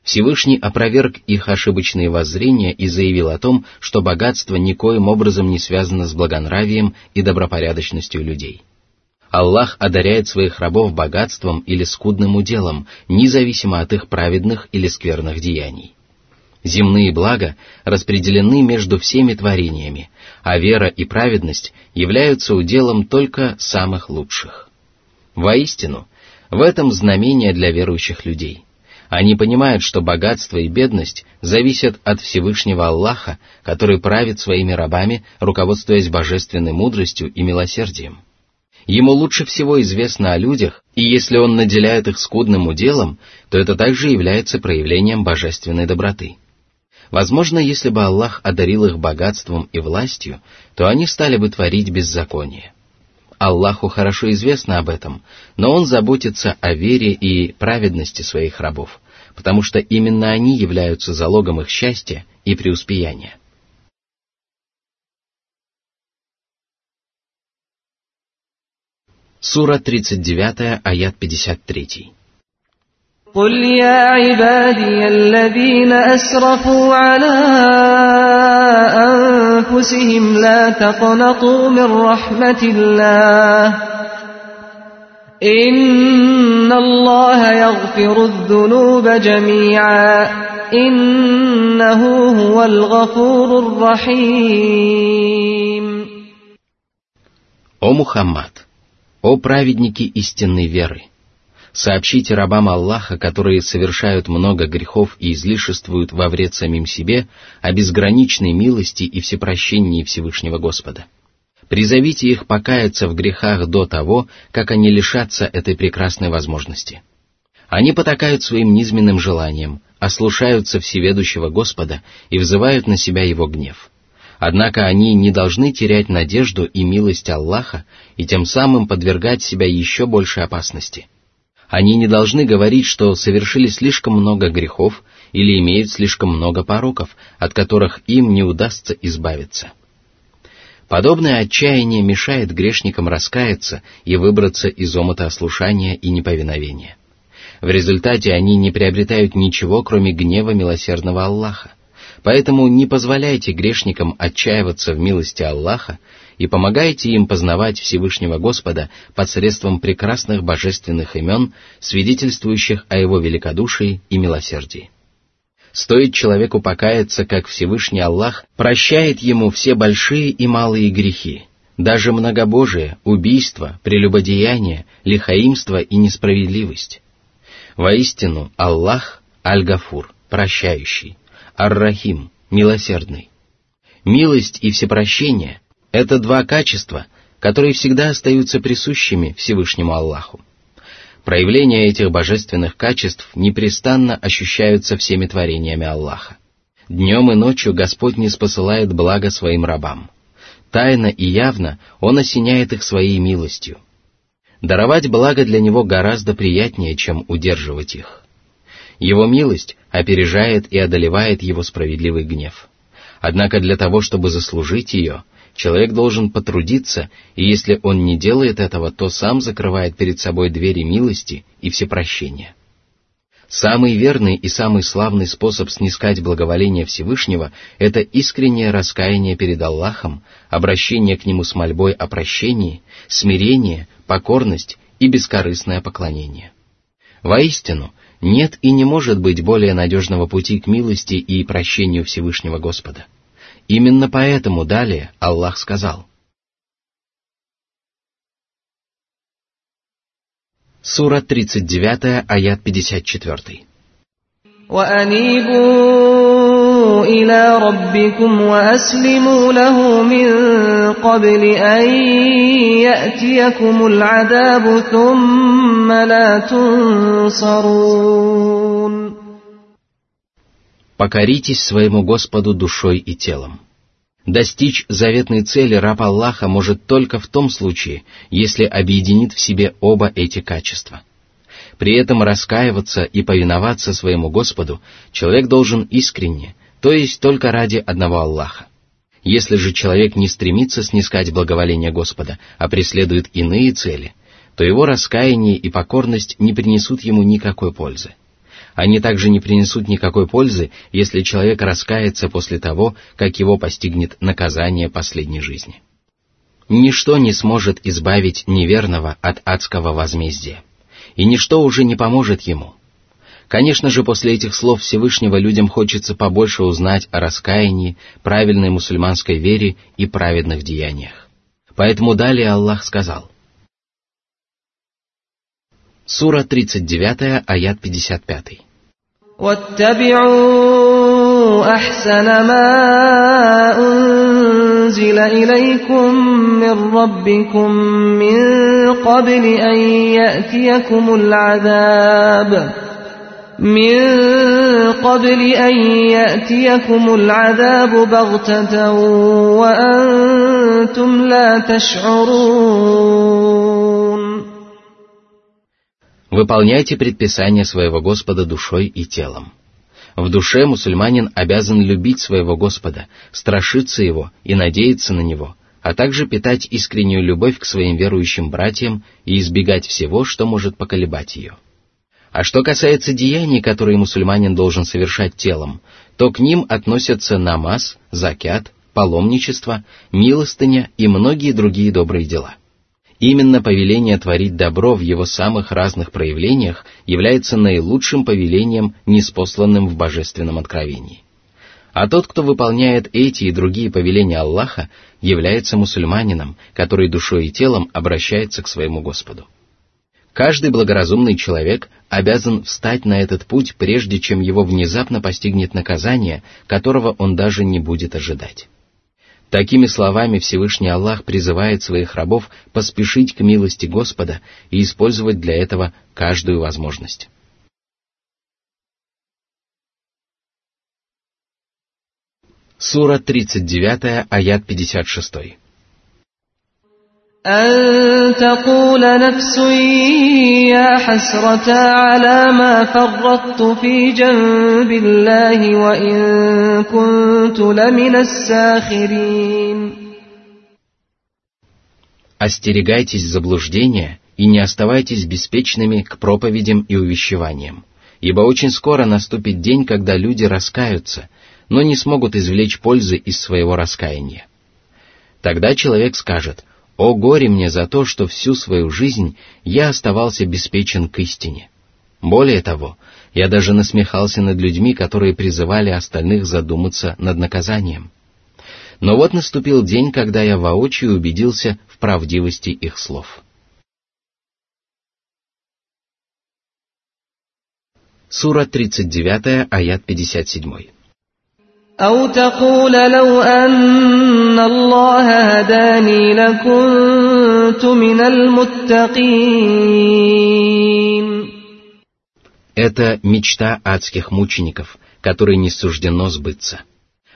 Всевышний 0.07 0.57
опроверг 0.57 1.17
их 1.27 1.49
ошибочные 1.49 2.09
воззрения 2.09 2.71
и 2.71 2.87
заявил 2.87 3.27
о 3.27 3.37
том, 3.37 3.65
что 3.81 4.01
богатство 4.01 4.55
никоим 4.55 5.09
образом 5.09 5.49
не 5.49 5.59
связано 5.59 6.07
с 6.07 6.13
благонравием 6.13 6.95
и 7.13 7.21
добропорядочностью 7.21 8.23
людей. 8.23 8.61
Аллах 9.31 9.75
одаряет 9.79 10.29
своих 10.29 10.61
рабов 10.61 10.93
богатством 10.93 11.59
или 11.59 11.83
скудным 11.83 12.37
уделом, 12.37 12.87
независимо 13.09 13.81
от 13.81 13.91
их 13.91 14.07
праведных 14.07 14.69
или 14.71 14.87
скверных 14.87 15.41
деяний. 15.41 15.93
Земные 16.63 17.11
блага 17.11 17.57
распределены 17.83 18.61
между 18.61 18.99
всеми 18.99 19.33
творениями, 19.33 20.09
а 20.41 20.57
вера 20.57 20.87
и 20.87 21.03
праведность 21.03 21.73
являются 21.93 22.55
уделом 22.55 23.07
только 23.07 23.57
самых 23.59 24.09
лучших. 24.09 24.69
Воистину, 25.35 26.07
в 26.49 26.61
этом 26.61 26.93
знамение 26.93 27.51
для 27.51 27.71
верующих 27.71 28.25
людей. 28.25 28.63
Они 29.09 29.35
понимают, 29.35 29.83
что 29.83 30.01
богатство 30.01 30.57
и 30.57 30.67
бедность 30.67 31.25
зависят 31.41 31.99
от 32.03 32.19
Всевышнего 32.19 32.87
Аллаха, 32.87 33.39
который 33.63 33.99
правит 33.99 34.39
своими 34.39 34.73
рабами, 34.73 35.23
руководствуясь 35.39 36.09
божественной 36.09 36.73
мудростью 36.73 37.31
и 37.31 37.41
милосердием. 37.41 38.19
Ему 38.85 39.11
лучше 39.11 39.45
всего 39.45 39.81
известно 39.81 40.33
о 40.33 40.37
людях, 40.37 40.83
и 40.95 41.03
если 41.03 41.37
он 41.37 41.55
наделяет 41.55 42.07
их 42.07 42.17
скудным 42.19 42.67
уделом, 42.67 43.19
то 43.49 43.57
это 43.57 43.75
также 43.75 44.09
является 44.09 44.59
проявлением 44.59 45.23
божественной 45.23 45.85
доброты. 45.85 46.37
Возможно, 47.11 47.59
если 47.59 47.89
бы 47.89 48.03
Аллах 48.03 48.41
одарил 48.43 48.85
их 48.85 48.99
богатством 48.99 49.69
и 49.71 49.79
властью, 49.79 50.41
то 50.75 50.87
они 50.87 51.05
стали 51.05 51.37
бы 51.37 51.49
творить 51.49 51.89
беззаконие. 51.89 52.73
Аллаху 53.38 53.88
хорошо 53.88 54.30
известно 54.30 54.78
об 54.78 54.88
этом, 54.88 55.22
но 55.56 55.72
Он 55.72 55.84
заботится 55.84 56.56
о 56.60 56.74
вере 56.74 57.12
и 57.12 57.52
праведности 57.52 58.22
своих 58.22 58.60
рабов, 58.60 59.00
потому 59.34 59.62
что 59.62 59.80
именно 59.80 60.30
они 60.30 60.56
являются 60.56 61.12
залогом 61.12 61.60
их 61.60 61.68
счастья 61.68 62.24
и 62.44 62.54
преуспеяния. 62.54 63.36
Сура 69.40 69.80
39, 69.80 70.80
аят 70.84 71.16
53. 71.16 72.12
قل 73.34 73.52
يا 73.64 74.00
عبادي 74.12 75.06
الذين 75.08 75.92
أسرفوا 75.92 76.94
على 76.94 77.32
أنفسهم 79.04 80.34
لا 80.36 80.70
تقنطوا 80.70 81.68
من 81.68 81.92
رحمة 81.92 82.62
الله 82.62 83.74
إن 85.42 86.72
الله 86.72 87.52
يغفر 87.52 88.24
الذنوب 88.24 89.08
جميعا 89.08 90.30
إنه 90.74 92.02
هو 92.42 92.64
الغفور 92.64 93.58
الرحيم 93.58 95.12
О 97.82 97.92
Мухаммад! 97.94 98.64
О 99.22 99.36
праведники 99.38 100.04
истинной 100.04 100.68
веры! 100.68 101.02
Сообщите 101.77 102.33
рабам 102.33 102.69
Аллаха, 102.69 103.19
которые 103.19 103.61
совершают 103.61 104.27
много 104.27 104.65
грехов 104.65 105.15
и 105.19 105.33
излишествуют 105.33 106.11
во 106.11 106.27
вред 106.27 106.55
самим 106.55 106.87
себе, 106.87 107.27
о 107.61 107.71
безграничной 107.71 108.51
милости 108.51 109.03
и 109.03 109.21
всепрощении 109.21 110.01
Всевышнего 110.01 110.57
Господа. 110.57 111.05
Призовите 111.69 112.29
их 112.29 112.47
покаяться 112.47 113.07
в 113.07 113.13
грехах 113.13 113.67
до 113.67 113.85
того, 113.85 114.27
как 114.51 114.71
они 114.71 114.89
лишатся 114.89 115.45
этой 115.45 115.75
прекрасной 115.75 116.29
возможности. 116.29 117.03
Они 117.69 117.93
потакают 117.93 118.41
своим 118.41 118.73
низменным 118.73 119.19
желанием, 119.19 119.79
ослушаются 119.99 120.79
всеведущего 120.79 121.49
Господа 121.49 122.01
и 122.31 122.39
взывают 122.39 122.87
на 122.87 122.97
себя 122.97 123.21
его 123.21 123.45
гнев. 123.45 123.91
Однако 124.39 124.87
они 124.87 125.13
не 125.13 125.29
должны 125.29 125.71
терять 125.71 126.09
надежду 126.09 126.65
и 126.65 126.83
милость 126.83 127.29
Аллаха 127.29 127.85
и 128.15 128.25
тем 128.25 128.45
самым 128.45 128.87
подвергать 128.87 129.43
себя 129.43 129.67
еще 129.67 130.07
большей 130.07 130.43
опасности– 130.43 131.05
они 131.67 131.97
не 131.97 132.07
должны 132.07 132.45
говорить, 132.45 132.85
что 132.85 133.15
совершили 133.15 133.67
слишком 133.67 134.13
много 134.13 134.49
грехов 134.49 135.03
или 135.33 135.59
имеют 135.59 135.89
слишком 135.89 136.29
много 136.29 136.63
пороков, 136.63 137.09
от 137.37 137.53
которых 137.53 138.01
им 138.07 138.33
не 138.33 138.43
удастся 138.43 138.95
избавиться. 139.01 139.73
Подобное 140.87 141.39
отчаяние 141.39 142.01
мешает 142.01 142.53
грешникам 142.53 143.09
раскаяться 143.09 143.81
и 144.05 144.15
выбраться 144.15 144.69
из 144.69 144.95
омута 144.95 145.25
ослушания 145.25 145.95
и 145.95 146.09
неповиновения. 146.09 146.95
В 147.61 147.67
результате 147.67 148.31
они 148.31 148.55
не 148.55 148.71
приобретают 148.71 149.35
ничего, 149.35 149.83
кроме 149.83 150.13
гнева 150.13 150.51
милосердного 150.51 151.25
Аллаха. 151.25 151.71
Поэтому 152.23 152.67
не 152.67 152.85
позволяйте 152.85 153.51
грешникам 153.51 154.15
отчаиваться 154.17 154.93
в 154.93 154.99
милости 154.99 155.43
Аллаха 155.43 155.99
и 156.37 156.47
помогайте 156.47 157.11
им 157.11 157.27
познавать 157.27 157.79
Всевышнего 157.79 158.37
Господа 158.37 158.89
посредством 159.15 159.79
прекрасных 159.79 160.43
божественных 160.43 161.15
имен, 161.15 161.53
свидетельствующих 161.79 162.85
о 162.89 162.97
Его 162.97 163.19
великодушии 163.19 164.01
и 164.09 164.17
милосердии. 164.17 164.89
Стоит 165.71 166.13
человеку 166.13 166.61
покаяться, 166.61 167.25
как 167.25 167.47
Всевышний 167.47 167.99
Аллах 167.99 168.45
прощает 168.55 169.19
ему 169.19 169.49
все 169.49 169.75
большие 169.75 170.29
и 170.29 170.47
малые 170.47 170.89
грехи, 170.89 171.43
даже 171.77 172.11
многобожие, 172.11 172.97
убийство, 173.03 173.79
прелюбодеяние, 173.83 174.85
лихаимство 175.03 175.79
и 175.79 175.95
несправедливость. 175.95 177.01
Воистину, 177.75 178.51
Аллах— 178.57 179.21
Аль-Гафур, 179.45 180.11
прощающий, 180.29 181.15
Ар-Рахим, 181.55 182.31
милосердный. 182.49 183.29
Милость 184.03 184.59
и 184.61 184.71
всепрощение 184.71 185.61
это 185.91 186.19
два 186.19 186.43
качества, 186.43 187.07
которые 187.39 187.73
всегда 187.73 188.09
остаются 188.09 188.59
присущими 188.59 189.33
Всевышнему 189.37 189.93
Аллаху. 189.93 190.41
Проявления 191.23 191.87
этих 191.87 192.09
божественных 192.09 192.77
качеств 192.77 193.29
непрестанно 193.35 194.15
ощущаются 194.15 194.97
всеми 194.97 195.27
творениями 195.27 195.85
Аллаха. 195.85 196.37
Днем 196.87 197.31
и 197.31 197.35
ночью 197.35 197.73
Господь 197.73 198.17
не 198.17 198.29
спосылает 198.29 198.93
благо 198.93 199.29
своим 199.29 199.65
рабам. 199.65 200.09
Тайно 200.71 201.07
и 201.07 201.25
явно 201.25 201.79
Он 201.99 202.17
осеняет 202.17 202.71
их 202.71 202.83
своей 202.83 203.19
милостью. 203.19 203.77
Даровать 204.61 205.07
благо 205.07 205.43
для 205.43 205.59
Него 205.59 205.83
гораздо 205.83 206.33
приятнее, 206.33 206.95
чем 206.95 207.25
удерживать 207.27 207.95
их. 207.95 208.23
Его 208.99 209.27
милость 209.27 209.75
опережает 209.91 210.71
и 210.71 210.79
одолевает 210.79 211.43
Его 211.43 211.61
справедливый 211.61 212.23
гнев. 212.23 212.69
Однако 213.19 213.59
для 213.59 213.75
того, 213.75 214.01
чтобы 214.01 214.29
заслужить 214.29 214.93
ее– 214.93 215.23
Человек 215.57 215.93
должен 215.93 216.29
потрудиться, 216.29 217.09
и 217.35 217.43
если 217.43 217.79
он 217.81 218.05
не 218.05 218.15
делает 218.15 218.59
этого, 218.59 218.91
то 218.91 219.09
сам 219.09 219.41
закрывает 219.41 219.97
перед 219.97 220.19
собой 220.19 220.51
двери 220.51 220.83
милости 220.83 221.45
и 221.61 221.71
всепрощения. 221.71 222.55
Самый 223.47 223.95
верный 223.95 224.35
и 224.35 224.49
самый 224.49 224.83
славный 224.83 225.25
способ 225.25 225.71
снискать 225.71 226.21
благоволение 226.21 226.85
Всевышнего– 226.85 227.51
это 227.79 228.01
искреннее 228.01 228.69
раскаяние 228.69 229.35
перед 229.35 229.59
Аллахом, 229.59 230.21
обращение 230.51 231.17
к 231.17 231.25
Нему 231.25 231.43
с 231.43 231.55
мольбой 231.55 231.93
о 231.93 232.07
прощении, 232.07 232.83
смирение, 233.07 233.87
покорность 234.05 234.77
и 234.99 235.07
бескорыстное 235.07 235.81
поклонение. 235.81 236.51
Воистину, 237.23 237.93
нет 238.21 238.59
и 238.61 238.69
не 238.69 238.85
может 238.85 239.19
быть 239.19 239.43
более 239.43 239.73
надежного 239.73 240.27
пути 240.27 240.59
к 240.59 240.67
милости 240.67 241.15
и 241.15 241.43
прощению 241.43 242.03
Всевышнего 242.03 242.59
Господа– 242.59 243.07
Именно 243.68 244.08
поэтому 244.08 244.64
далее 244.64 245.12
Аллах 245.18 245.56
сказал. 245.58 246.06
Сура 250.82 251.20
39, 251.20 252.24
аят 252.28 252.60
54. 252.64 253.64
وأنيبوا 254.72 256.22
إلى 257.04 257.58
ربكم 257.58 258.40
وأسلموا 258.40 259.52
له 259.52 260.02
من 260.02 260.32
قبل 260.92 261.44
أن 261.44 261.90
يأتيكم 262.88 263.86
العذاب 263.86 264.80
ثم 264.80 265.92
لا 265.92 266.38
تنصرون 266.38 268.02
Покоритесь 270.97 271.61
своему 271.61 272.01
Господу 272.01 272.55
душой 272.55 272.97
и 272.97 273.15
телом. 273.15 273.59
Достичь 274.25 274.85
заветной 274.89 275.43
цели 275.43 275.75
раб 275.75 276.01
Аллаха 276.01 276.47
может 276.47 276.85
только 276.85 277.19
в 277.19 277.27
том 277.27 277.49
случае, 277.49 278.03
если 278.31 278.65
объединит 278.65 279.31
в 279.31 279.39
себе 279.39 279.75
оба 279.79 280.11
эти 280.13 280.41
качества. 280.41 281.01
При 281.77 281.95
этом 281.95 282.23
раскаиваться 282.23 283.03
и 283.03 283.21
повиноваться 283.21 283.93
своему 283.93 284.29
Господу 284.29 284.81
человек 285.11 285.47
должен 285.47 285.83
искренне, 285.83 286.55
то 286.81 286.91
есть 286.91 287.21
только 287.21 287.51
ради 287.51 287.77
одного 287.77 288.19
Аллаха. 288.19 288.65
Если 289.23 289.55
же 289.55 289.73
человек 289.73 290.15
не 290.15 290.27
стремится 290.27 290.81
снискать 290.81 291.31
благоволение 291.31 291.91
Господа, 291.91 292.39
а 292.57 292.67
преследует 292.67 293.29
иные 293.33 293.71
цели, 293.71 294.13
то 294.55 294.63
его 294.63 294.85
раскаяние 294.85 295.57
и 295.57 295.69
покорность 295.69 296.35
не 296.39 296.53
принесут 296.53 297.01
ему 297.01 297.21
никакой 297.21 297.71
пользы. 297.71 298.15
Они 298.77 298.99
также 298.99 299.29
не 299.29 299.39
принесут 299.39 299.87
никакой 299.87 300.27
пользы, 300.27 300.69
если 300.91 301.21
человек 301.21 301.63
раскается 301.63 302.29
после 302.29 302.59
того, 302.59 302.95
как 303.15 303.39
его 303.39 303.57
постигнет 303.57 304.17
наказание 304.21 304.87
последней 304.87 305.41
жизни. 305.41 305.81
Ничто 306.69 307.17
не 307.17 307.33
сможет 307.33 307.79
избавить 307.87 308.43
неверного 308.45 309.17
от 309.19 309.41
адского 309.45 309.93
возмездия, 309.93 310.61
и 311.15 311.25
ничто 311.25 311.63
уже 311.63 311.83
не 311.85 311.95
поможет 311.95 312.41
ему. 312.41 312.75
Конечно 313.47 313.89
же, 313.89 314.03
после 314.03 314.33
этих 314.33 314.53
слов 314.53 314.81
Всевышнего 314.81 315.37
людям 315.39 315.69
хочется 315.69 316.13
побольше 316.13 316.61
узнать 316.61 317.07
о 317.09 317.19
раскаянии, 317.19 317.97
правильной 318.21 318.69
мусульманской 318.69 319.39
вере 319.39 319.75
и 319.97 320.05
праведных 320.05 320.61
деяниях. 320.61 321.27
Поэтому 321.75 322.13
далее 322.13 322.51
Аллах 322.51 322.83
сказал. 322.83 323.31
Сура 326.05 326.43
39, 326.43 327.43
аят 327.47 327.79
55. 327.81 328.66
واتبعوا 329.39 330.85
أحسن 331.65 332.25
ما 332.25 333.77
أنزل 333.77 335.19
إليكم 335.19 336.15
من 336.59 336.95
ربكم 336.97 337.71
من 338.17 338.37
قبل 338.93 339.45
أن 339.45 339.77
يأتيكم 340.17 341.15
العذاب 341.15 342.71
من 343.59 343.97
قبل 345.03 345.53
أن 345.53 345.75
يأتيكم 346.09 347.15
العذاب 347.15 348.09
بغتة 348.09 348.91
وأنتم 349.59 351.21
لا 351.27 351.59
تشعرون 351.59 353.17
Выполняйте 356.37 356.97
предписания 356.97 357.65
своего 357.65 357.99
Господа 357.99 358.45
душой 358.45 358.85
и 358.85 359.05
телом. 359.05 359.53
В 360.15 360.29
душе 360.29 360.67
мусульманин 360.67 361.31
обязан 361.33 361.81
любить 361.81 362.19
своего 362.19 362.55
Господа, 362.55 363.07
страшиться 363.31 364.03
Его 364.03 364.29
и 364.43 364.53
надеяться 364.53 365.15
на 365.15 365.21
Него, 365.21 365.55
а 365.81 365.95
также 365.95 366.27
питать 366.27 366.67
искреннюю 366.69 367.23
любовь 367.23 367.57
к 367.57 367.65
своим 367.65 367.97
верующим 367.97 368.51
братьям 368.51 369.03
и 369.25 369.39
избегать 369.39 369.87
всего, 369.87 370.25
что 370.25 370.45
может 370.45 370.77
поколебать 370.77 371.35
ее. 371.35 371.57
А 372.31 372.43
что 372.43 372.61
касается 372.61 373.13
деяний, 373.13 373.59
которые 373.59 373.97
мусульманин 373.97 374.53
должен 374.53 374.85
совершать 374.85 375.35
телом, 375.35 375.81
то 376.17 376.29
к 376.29 376.39
ним 376.39 376.67
относятся 376.69 377.39
намаз, 377.39 377.97
закят, 378.11 378.71
паломничество, 378.93 379.83
милостыня 380.11 380.91
и 380.97 381.07
многие 381.07 381.51
другие 381.51 381.91
добрые 381.91 382.25
дела– 382.25 382.56
Именно 383.19 383.63
повеление 383.63 384.17
творить 384.19 384.55
добро 384.55 384.93
в 384.93 385.01
его 385.01 385.25
самых 385.25 385.71
разных 385.71 386.11
проявлениях 386.11 386.85
является 387.07 387.57
наилучшим 387.57 388.25
повелением, 388.25 388.93
неспосланным 389.07 389.87
в 389.87 389.97
божественном 389.97 390.59
откровении. 390.59 391.23
А 391.93 392.07
тот, 392.07 392.27
кто 392.27 392.43
выполняет 392.43 393.09
эти 393.13 393.45
и 393.45 393.51
другие 393.51 393.89
повеления 393.89 394.37
Аллаха, 394.37 394.89
является 395.19 395.77
мусульманином, 395.77 396.57
который 396.73 397.09
душой 397.09 397.47
и 397.47 397.51
телом 397.51 397.89
обращается 397.91 398.61
к 398.61 398.67
своему 398.67 399.01
Господу. 399.01 399.47
Каждый 400.31 400.69
благоразумный 400.69 401.35
человек 401.35 401.89
обязан 402.09 402.61
встать 402.61 403.05
на 403.05 403.19
этот 403.19 403.47
путь, 403.47 403.73
прежде 403.79 404.19
чем 404.19 404.41
его 404.41 404.63
внезапно 404.63 405.19
постигнет 405.21 405.73
наказание, 405.73 406.43
которого 406.67 407.15
он 407.17 407.35
даже 407.35 407.65
не 407.65 407.79
будет 407.79 408.13
ожидать. 408.13 408.67
Такими 409.49 409.85
словами 409.85 410.39
Всевышний 410.39 410.89
Аллах 410.89 411.23
призывает 411.23 411.81
своих 411.81 412.15
рабов 412.15 412.49
поспешить 412.73 413.33
к 413.33 413.39
милости 413.39 413.85
Господа 413.85 414.41
и 414.71 414.81
использовать 414.81 415.39
для 415.39 415.55
этого 415.55 415.93
каждую 416.13 416.59
возможность. 416.59 417.29
Сура 422.77 423.19
39, 423.19 424.27
аят 424.29 424.65
56. 424.65 425.57
أن 427.46 428.34
تقول 428.34 429.00
نفس 429.00 429.58
يا 430.70 430.98
حسرة 430.98 431.72
على 431.72 432.52
ما 432.52 432.84
فرطت 432.84 433.62
في 433.80 434.12
جنب 434.12 434.90
الله 434.90 435.76
وإن 435.76 436.84
كنت 436.84 437.58
لمن 437.58 438.16
الساخرين 438.16 439.92
Остерегайтесь 442.38 443.24
заблуждения 443.24 444.18
и 444.36 444.46
не 444.46 444.58
оставайтесь 444.60 445.26
беспечными 445.26 446.02
к 446.02 446.18
проповедям 446.18 446.84
и 446.88 446.96
увещеваниям, 446.96 447.84
ибо 448.20 448.40
очень 448.40 448.70
скоро 448.70 449.04
наступит 449.04 449.60
день, 449.60 449.84
когда 449.84 450.16
люди 450.16 450.44
раскаются, 450.44 451.28
но 451.68 451.82
не 451.82 451.96
смогут 451.96 452.36
извлечь 452.36 452.80
пользы 452.80 453.16
из 453.16 453.40
своего 453.40 453.74
раскаяния. 453.76 454.46
Тогда 455.40 455.74
человек 455.74 456.14
скажет – 456.14 456.72
о 456.97 457.13
горе 457.13 457.47
мне 457.47 457.69
за 457.69 457.87
то, 457.87 458.05
что 458.05 458.25
всю 458.27 458.55
свою 458.55 458.89
жизнь 458.89 459.37
я 459.63 459.89
оставался 459.89 460.45
беспечен 460.45 461.07
к 461.07 461.19
истине. 461.19 461.69
Более 462.21 462.61
того, 462.63 462.97
я 463.33 463.47
даже 463.47 463.73
насмехался 463.73 464.41
над 464.41 464.57
людьми, 464.57 464.95
которые 464.95 465.35
призывали 465.35 465.91
остальных 465.91 466.45
задуматься 466.45 467.15
над 467.19 467.37
наказанием. 467.37 468.11
Но 468.99 469.15
вот 469.15 469.33
наступил 469.33 469.83
день, 469.83 470.11
когда 470.11 470.41
я 470.41 470.57
воочию 470.57 471.13
убедился 471.13 471.77
в 471.87 471.99
правдивости 471.99 472.71
их 472.71 472.97
слов. 472.97 473.43
Сура 478.27 478.65
39, 478.65 479.67
аят 479.69 480.03
57. 480.03 480.96
أو 482.00 482.26
تقول 482.26 482.92
لو 482.92 483.40
أن 483.42 484.58
الله 484.58 485.58
هداني 485.58 486.34
لكنت 486.34 487.84
من 487.84 488.20
المتقين 488.20 489.72
Это 492.74 493.20
мечта 493.22 493.80
адских 493.84 494.30
мучеников, 494.30 494.96
которой 495.20 495.56
не 495.58 495.68
суждено 495.70 496.30
сбыться. 496.30 496.80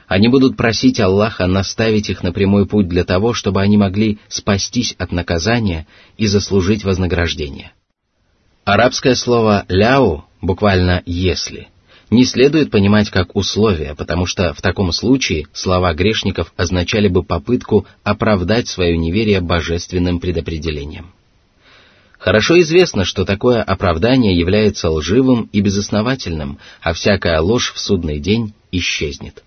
Они 0.09 0.29
будут 0.29 0.57
просить 0.57 0.99
Аллаха 0.99 1.47
наставить 1.47 2.09
их 2.09 2.23
на 2.23 2.33
прямой 2.33 2.65
путь 2.67 2.89
для 2.89 3.05
того, 3.05 3.35
чтобы 3.35 3.61
они 3.61 3.77
могли 3.77 4.19
спастись 4.29 4.95
от 4.99 5.13
наказания 5.13 5.87
и 6.17 6.27
заслужить 6.27 6.85
вознаграждение. 6.85 7.73
Арабское 8.65 9.15
слово 9.15 9.67
«ляу» 9.69 10.25
буквально 10.41 11.03
«если» 11.05 11.69
не 12.11 12.25
следует 12.25 12.71
понимать 12.71 13.11
как 13.11 13.35
условие, 13.35 13.95
потому 13.95 14.27
что 14.27 14.55
в 14.55 14.63
таком 14.63 14.93
случае 14.93 15.47
слова 15.53 15.93
грешников 15.95 16.53
означали 16.57 17.09
бы 17.09 17.23
попытку 17.23 17.87
оправдать 18.05 18.69
свое 18.69 18.97
неверие 18.97 19.41
божественным 19.41 20.21
предопределением. 20.21 21.13
Хорошо 22.19 22.59
известно, 22.61 23.05
что 23.05 23.25
такое 23.25 23.63
оправдание 23.63 24.37
является 24.37 24.91
лживым 24.91 25.49
и 25.53 25.61
безосновательным, 25.61 26.59
а 26.81 26.93
всякая 26.93 27.41
ложь 27.41 27.73
в 27.73 27.79
судный 27.79 28.19
день 28.19 28.53
исчезнет. 28.73 29.43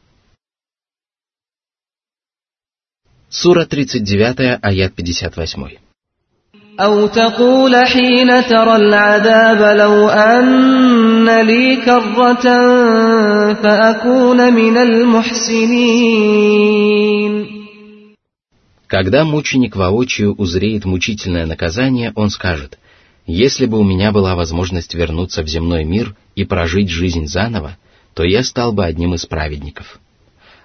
Сура 3.30 3.66
39, 3.66 4.60
аят 4.62 4.94
58. 4.94 5.78
أو 6.80 7.08
تقول 7.08 7.76
حين 7.86 8.44
ترى 8.48 8.76
العذاب 8.76 9.78
لو 9.78 10.10
أن 11.24 11.28
لي 11.48 11.76
كرة 11.86 12.46
فأكون 13.54 14.54
من 14.54 14.78
المحسنين 14.78 16.20
Когда 18.88 19.24
мученик 19.24 19.76
воочию 19.76 20.34
узреет 20.34 20.84
мучительное 20.86 21.46
наказание, 21.46 22.12
он 22.16 22.30
скажет, 22.32 22.80
Если 23.28 23.68
бы 23.68 23.78
у 23.78 23.84
меня 23.84 24.12
была 24.12 24.36
возможность 24.36 24.96
вернуться 24.96 25.44
в 25.44 25.48
земной 25.48 25.84
мир 25.84 26.16
и 26.36 26.44
прожить 26.44 26.90
жизнь 26.90 27.28
заново, 27.28 27.78
то 28.16 28.24
я 28.24 28.44
стал 28.44 28.74
бы 28.74 28.84
одним 28.84 29.14
из 29.14 29.28
праведников. 29.28 30.00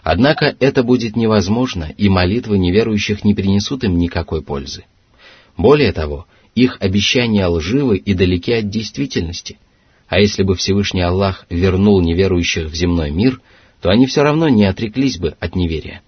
Однако 0.03 0.57
это 0.59 0.83
будет 0.83 1.17
невозможно, 1.17 1.93
и 1.97 2.09
молитвы 2.09 2.57
неверующих 2.59 3.25
не 3.25 3.35
принесут 3.35 3.85
им 3.85 3.99
никакой 3.99 4.41
пользы. 4.43 4.85
Более 5.59 5.93
того, 5.93 6.27
их 6.55 6.79
обещания 6.81 7.47
лживы 7.47 7.99
и 7.99 8.15
далеки 8.15 8.53
от 8.53 8.71
действительности. 8.71 9.59
а 10.10 10.20
если 10.20 10.42
бы 10.44 10.56
Всевышний 10.56 11.02
Аллах 11.02 11.46
вернул 11.50 12.02
неверующих 12.02 12.66
в 12.70 12.76
земной 12.76 13.12
мир, 13.12 13.40
то 13.80 13.90
они 13.90 14.08
все 14.08 14.24
равно 14.24 14.50
не 14.50 14.66
отреклись 14.66 15.20
бы 15.20 15.36
от 15.40 15.56
неверия. 15.56 16.02